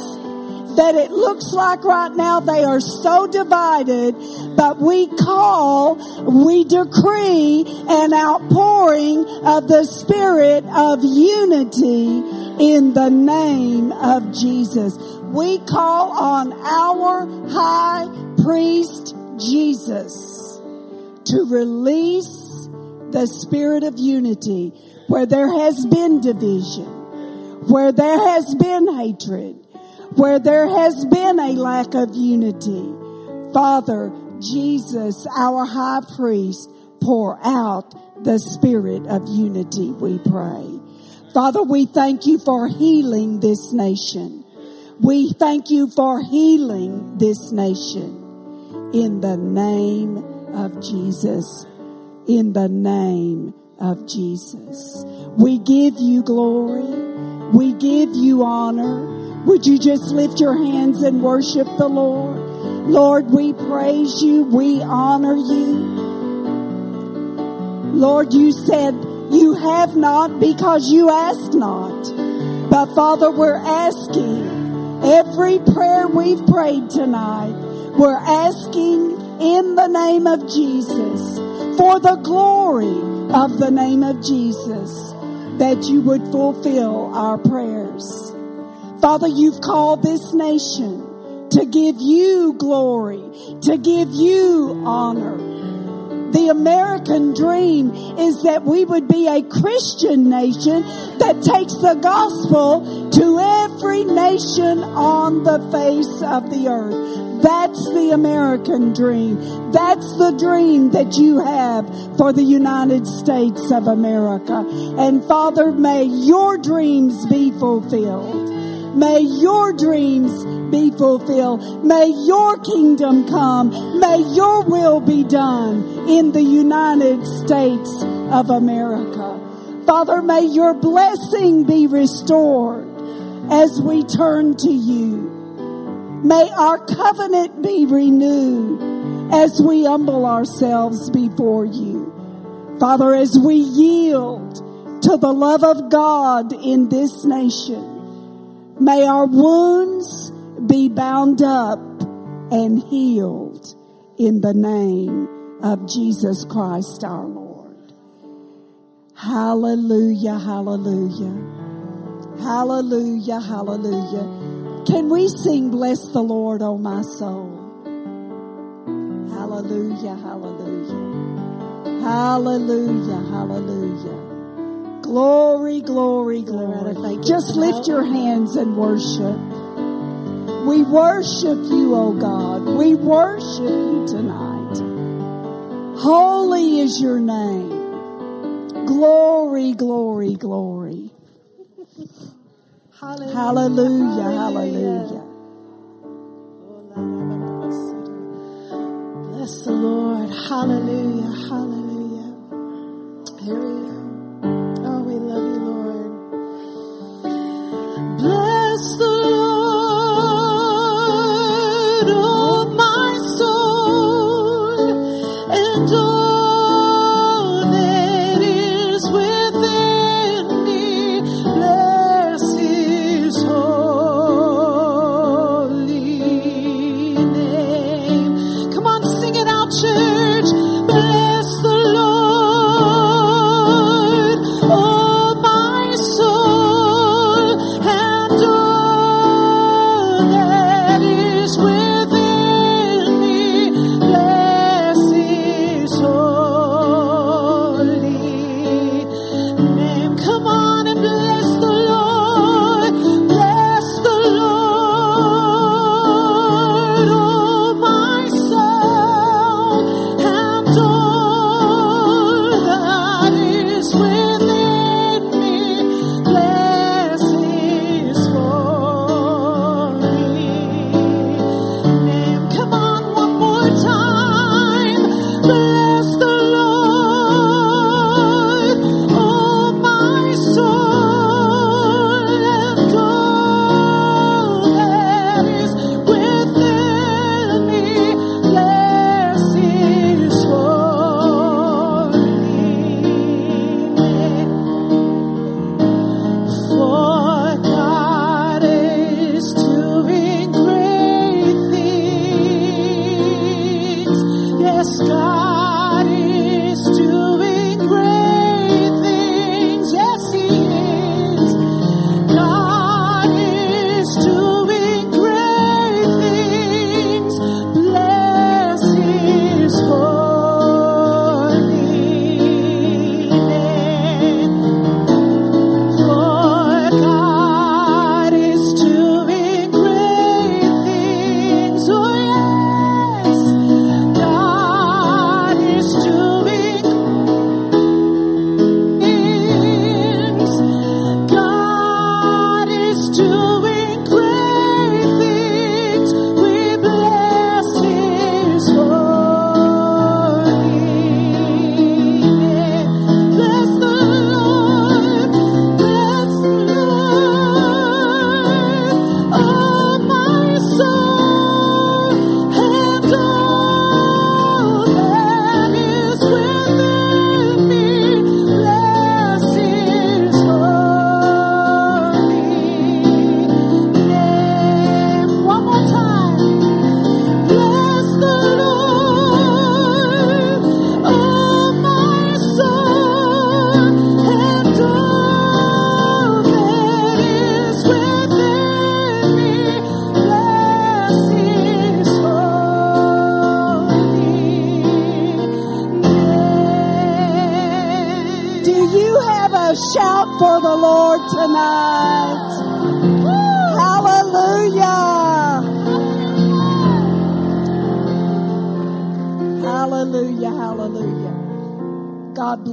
that 0.76 0.94
it 0.94 1.10
looks 1.10 1.52
like 1.52 1.84
right 1.84 2.12
now 2.12 2.40
they 2.40 2.64
are 2.64 2.80
so 2.80 3.26
divided, 3.26 4.14
but 4.56 4.78
we 4.78 5.06
call, 5.06 5.96
we 6.24 6.64
decree 6.64 7.64
an 7.88 8.14
outpouring 8.14 9.24
of 9.44 9.68
the 9.68 9.84
spirit 9.84 10.64
of 10.74 11.00
unity 11.04 12.22
in 12.58 12.94
the 12.94 13.10
name 13.10 13.92
of 13.92 14.32
Jesus. 14.32 14.96
We 15.24 15.58
call 15.58 16.12
on 16.12 16.52
our 16.52 17.26
high 17.50 18.06
priest 18.42 19.14
Jesus 19.51 20.61
to 21.24 21.47
release 21.49 22.68
the 23.11 23.26
spirit 23.26 23.84
of 23.84 23.99
unity 23.99 24.70
where 25.09 25.26
there 25.26 25.53
has 25.53 25.84
been 25.86 26.20
division 26.20 27.03
where 27.68 27.93
there 27.93 28.18
has 28.18 28.55
been 28.57 28.93
hatred, 28.97 29.55
where 30.16 30.38
there 30.38 30.68
has 30.68 31.05
been 31.07 31.38
a 31.38 31.53
lack 31.53 31.95
of 31.95 32.14
unity. 32.14 32.93
Father, 33.53 34.12
Jesus, 34.40 35.26
our 35.38 35.64
high 35.64 36.01
priest, 36.16 36.68
pour 37.01 37.38
out 37.45 38.24
the 38.24 38.38
spirit 38.38 39.07
of 39.07 39.28
unity, 39.28 39.90
we 39.93 40.18
pray. 40.18 40.80
Father, 41.32 41.62
we 41.62 41.86
thank 41.86 42.26
you 42.26 42.38
for 42.38 42.68
healing 42.68 43.40
this 43.40 43.72
nation. 43.72 44.45
We 45.01 45.32
thank 45.32 45.70
you 45.70 45.88
for 45.90 46.22
healing 46.22 47.18
this 47.18 47.53
nation 47.53 48.21
in 48.93 49.20
the 49.20 49.36
name 49.36 50.18
of 50.55 50.80
Jesus. 50.82 51.66
In 52.28 52.53
the 52.53 52.68
name 52.68 53.55
of 53.78 54.07
Jesus. 54.07 55.05
We 55.36 55.59
give 55.59 55.95
you 55.99 56.22
glory. 56.22 56.82
We 57.53 57.72
give 57.72 58.14
you 58.14 58.45
honor. 58.45 59.45
Would 59.45 59.66
you 59.66 59.78
just 59.78 60.05
lift 60.12 60.40
your 60.40 60.57
hands 60.57 61.03
and 61.03 61.22
worship 61.22 61.66
the 61.78 61.88
Lord? 61.88 62.36
Lord, 62.88 63.30
we 63.30 63.53
praise 63.53 64.22
you. 64.22 64.45
We 64.45 64.82
honor 64.82 65.36
you. 65.36 66.03
Lord, 67.95 68.32
you 68.32 68.53
said 68.53 68.95
you 69.30 69.55
have 69.55 69.97
not 69.97 70.38
because 70.40 70.90
you 70.90 71.11
ask 71.11 71.55
not. 71.55 72.70
But 72.70 72.95
Father, 72.95 73.30
we're 73.30 73.57
asking 73.57 75.03
every 75.05 75.59
prayer 75.59 76.07
we've 76.09 76.45
prayed 76.47 76.90
tonight, 76.90 77.55
we're 77.99 78.16
asking 78.16 79.20
in 79.40 79.74
the 79.74 79.88
name 79.88 80.26
of 80.26 80.40
Jesus 80.49 81.38
for 81.78 82.01
the 82.01 82.18
glory 82.22 83.32
of 83.32 83.59
the 83.59 83.70
name 83.70 84.03
of 84.03 84.22
Jesus 84.22 85.12
that 85.59 85.84
you 85.84 86.01
would 86.01 86.22
fulfill 86.32 87.14
our 87.14 87.38
prayers. 87.38 88.32
Father, 89.01 89.28
you've 89.28 89.61
called 89.61 90.03
this 90.03 90.32
nation 90.32 91.49
to 91.51 91.66
give 91.66 91.97
you 91.99 92.55
glory, 92.59 93.22
to 93.62 93.76
give 93.76 94.09
you 94.11 94.82
honor 94.86 95.53
the 96.32 96.49
American 96.49 97.34
dream 97.34 97.90
is 98.18 98.43
that 98.45 98.64
we 98.64 98.86
would 98.86 99.07
be 99.07 99.28
a 99.28 99.43
Christian 99.43 100.30
nation 100.30 100.80
that 101.18 101.43
takes 101.45 101.74
the 101.74 101.95
gospel 102.01 103.11
to 103.11 103.38
every 103.38 104.05
nation 104.05 104.82
on 104.82 105.45
the 105.45 105.61
face 105.70 106.22
of 106.22 106.49
the 106.49 106.68
earth. 106.68 107.01
That's 107.43 107.84
the 107.93 108.11
American 108.12 108.93
dream. 108.93 109.72
That's 109.72 110.16
the 110.16 110.30
dream 110.38 110.93
that 110.93 111.16
you 111.16 111.40
have 111.40 112.16
for 112.16 112.32
the 112.32 112.43
United 112.43 113.05
States 113.07 113.72
of 113.72 113.88
America. 113.88 114.64
And 114.97 115.24
Father, 115.24 115.72
may 115.72 116.05
your 116.05 116.57
dreams 116.57 117.26
be 117.26 117.51
fulfilled. 117.51 118.49
May 118.95 119.20
your 119.20 119.72
dreams 119.72 120.45
be 120.70 120.90
fulfilled. 120.90 121.84
May 121.84 122.12
your 122.26 122.59
kingdom 122.59 123.26
come. 123.26 123.70
May 123.99 124.18
your 124.34 124.62
will 124.62 125.01
be 125.01 125.24
done 125.24 126.09
in 126.09 126.30
the 126.30 126.43
United 126.43 127.26
States 127.26 128.05
of 128.30 128.51
America. 128.51 129.40
Father, 129.84 130.22
may 130.22 130.47
your 130.47 130.74
blessing 130.74 131.64
be 131.64 131.88
restored 131.88 132.86
as 133.51 133.80
we 133.82 134.05
turn 134.05 134.57
to 134.59 134.70
you. 134.70 135.31
May 136.22 136.50
our 136.50 136.78
covenant 136.86 137.62
be 137.62 137.84
renewed 137.84 139.34
as 139.34 139.60
we 139.60 139.84
humble 139.84 140.24
ourselves 140.24 141.10
before 141.10 141.64
you. 141.64 142.12
Father, 142.78 143.14
as 143.14 143.36
we 143.44 143.56
yield 143.56 144.54
to 145.02 145.16
the 145.16 145.32
love 145.32 145.64
of 145.64 145.90
God 145.90 146.52
in 146.52 146.88
this 146.88 147.24
nation, 147.24 148.76
may 148.78 149.04
our 149.04 149.26
wounds 149.26 150.30
be 150.66 150.88
bound 150.88 151.42
up 151.42 151.80
and 152.52 152.80
healed 152.84 153.66
in 154.16 154.40
the 154.42 154.54
name 154.54 155.28
of 155.62 155.88
Jesus 155.88 156.44
Christ 156.44 157.02
our 157.02 157.24
Lord. 157.24 157.92
Hallelujah, 159.16 160.38
hallelujah. 160.38 161.62
Hallelujah, 162.38 163.40
hallelujah. 163.40 164.51
Can 164.84 165.08
we 165.08 165.28
sing 165.28 165.70
bless 165.70 166.08
the 166.08 166.22
Lord, 166.22 166.60
O 166.60 166.76
my 166.76 167.02
soul? 167.02 167.58
Hallelujah, 169.30 170.16
hallelujah. 170.16 172.02
Hallelujah, 172.02 173.20
hallelujah. 173.30 175.02
Glory, 175.02 175.82
glory, 175.82 176.42
glory. 176.42 177.18
Just 177.24 177.54
lift 177.54 177.86
your 177.86 178.04
hands 178.04 178.56
and 178.56 178.76
worship. 178.76 179.38
We 180.66 180.82
worship 180.82 181.58
you, 181.70 181.94
O 181.94 182.12
God. 182.12 182.62
We 182.76 182.96
worship 182.96 183.60
you 183.60 184.04
tonight. 184.08 184.78
Holy 186.00 186.80
is 186.80 187.00
your 187.00 187.20
name. 187.20 188.86
Glory, 188.86 189.74
glory, 189.74 190.34
glory. 190.34 191.10
Hallelujah, 193.03 193.34
hallelujah. 193.34 194.22
hallelujah. 194.38 195.24
Bless 199.26 199.64
the 199.64 199.72
Lord. 199.72 200.30
Hallelujah, 200.30 201.32
hallelujah. 201.50 202.30
Here 203.42 203.59
we 203.59 203.72
are. 203.90 204.86
Oh, 204.86 205.00
we 205.03 205.14
love 205.14 205.44
you, 205.50 205.51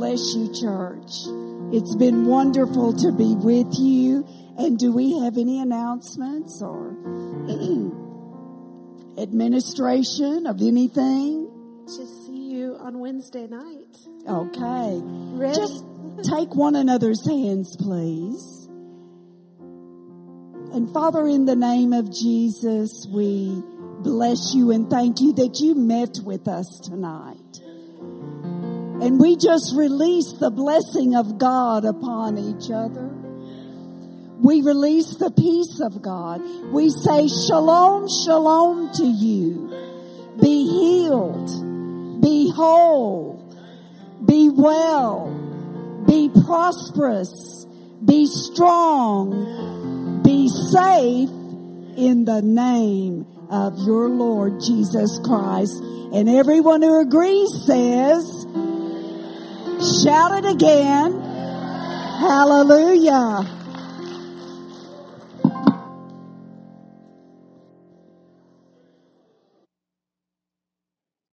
bless 0.10 0.34
you, 0.34 0.52
church. 0.52 1.28
It's 1.72 1.94
been 1.96 2.26
wonderful 2.26 2.94
to 2.94 3.12
be 3.12 3.36
with 3.36 3.78
you. 3.78 4.26
And 4.58 4.80
do 4.80 4.92
we 4.92 5.20
have 5.20 5.38
any 5.38 5.60
announcements 5.60 6.64
or 6.64 6.98
administration 9.22 10.48
of 10.48 10.62
anything? 10.62 11.52
Just 11.86 12.26
see 12.26 12.50
you 12.54 12.76
on 12.80 12.98
Wednesday 12.98 13.46
night. 13.46 13.96
Okay. 14.28 15.00
Ready? 15.04 15.56
Just 15.56 15.86
take 16.24 16.56
one 16.56 16.76
another's 16.76 17.24
hands, 17.28 17.78
please. 17.78 18.68
And 20.74 20.92
Father, 20.92 21.28
in 21.28 21.46
the 21.46 21.56
name 21.56 21.94
of 21.94 22.12
Jesus, 22.12 23.06
we 23.14 23.62
bless 24.02 24.56
you 24.56 24.72
and 24.72 24.90
thank 24.90 25.22
you 25.22 25.34
that 25.34 25.60
you 25.60 25.76
met 25.76 26.18
with 26.24 26.48
us 26.48 26.80
tonight. 26.84 27.49
And 29.02 29.20
we 29.20 29.36
just 29.38 29.76
release 29.76 30.34
the 30.34 30.52
blessing 30.52 31.16
of 31.16 31.38
God 31.38 31.86
upon 31.86 32.38
each 32.38 32.70
other. 32.70 33.10
We 34.42 34.62
release 34.62 35.16
the 35.16 35.32
peace 35.32 35.80
of 35.82 36.02
God. 36.02 36.42
We 36.72 36.90
say 36.90 37.28
shalom, 37.28 38.08
shalom 38.08 38.92
to 38.94 39.06
you. 39.06 39.70
Be 40.40 40.66
healed. 40.66 42.22
Be 42.22 42.50
whole. 42.50 43.36
Be 44.26 44.50
well. 44.50 45.30
Be 46.08 46.30
prosperous. 46.46 47.66
Be 48.04 48.28
strong. 48.28 50.22
Be 50.24 50.48
safe 50.48 51.30
in 51.98 52.24
the 52.26 52.42
name 52.42 53.28
of 53.50 53.78
your 53.80 54.08
Lord 54.08 54.62
Jesus 54.62 55.20
Christ. 55.24 55.82
And 56.14 56.30
everyone 56.30 56.82
who 56.82 57.02
agrees 57.02 57.50
says, 57.66 58.39
shout 59.80 60.44
it 60.44 60.46
again. 60.46 61.20
Hallelujah. 62.20 63.59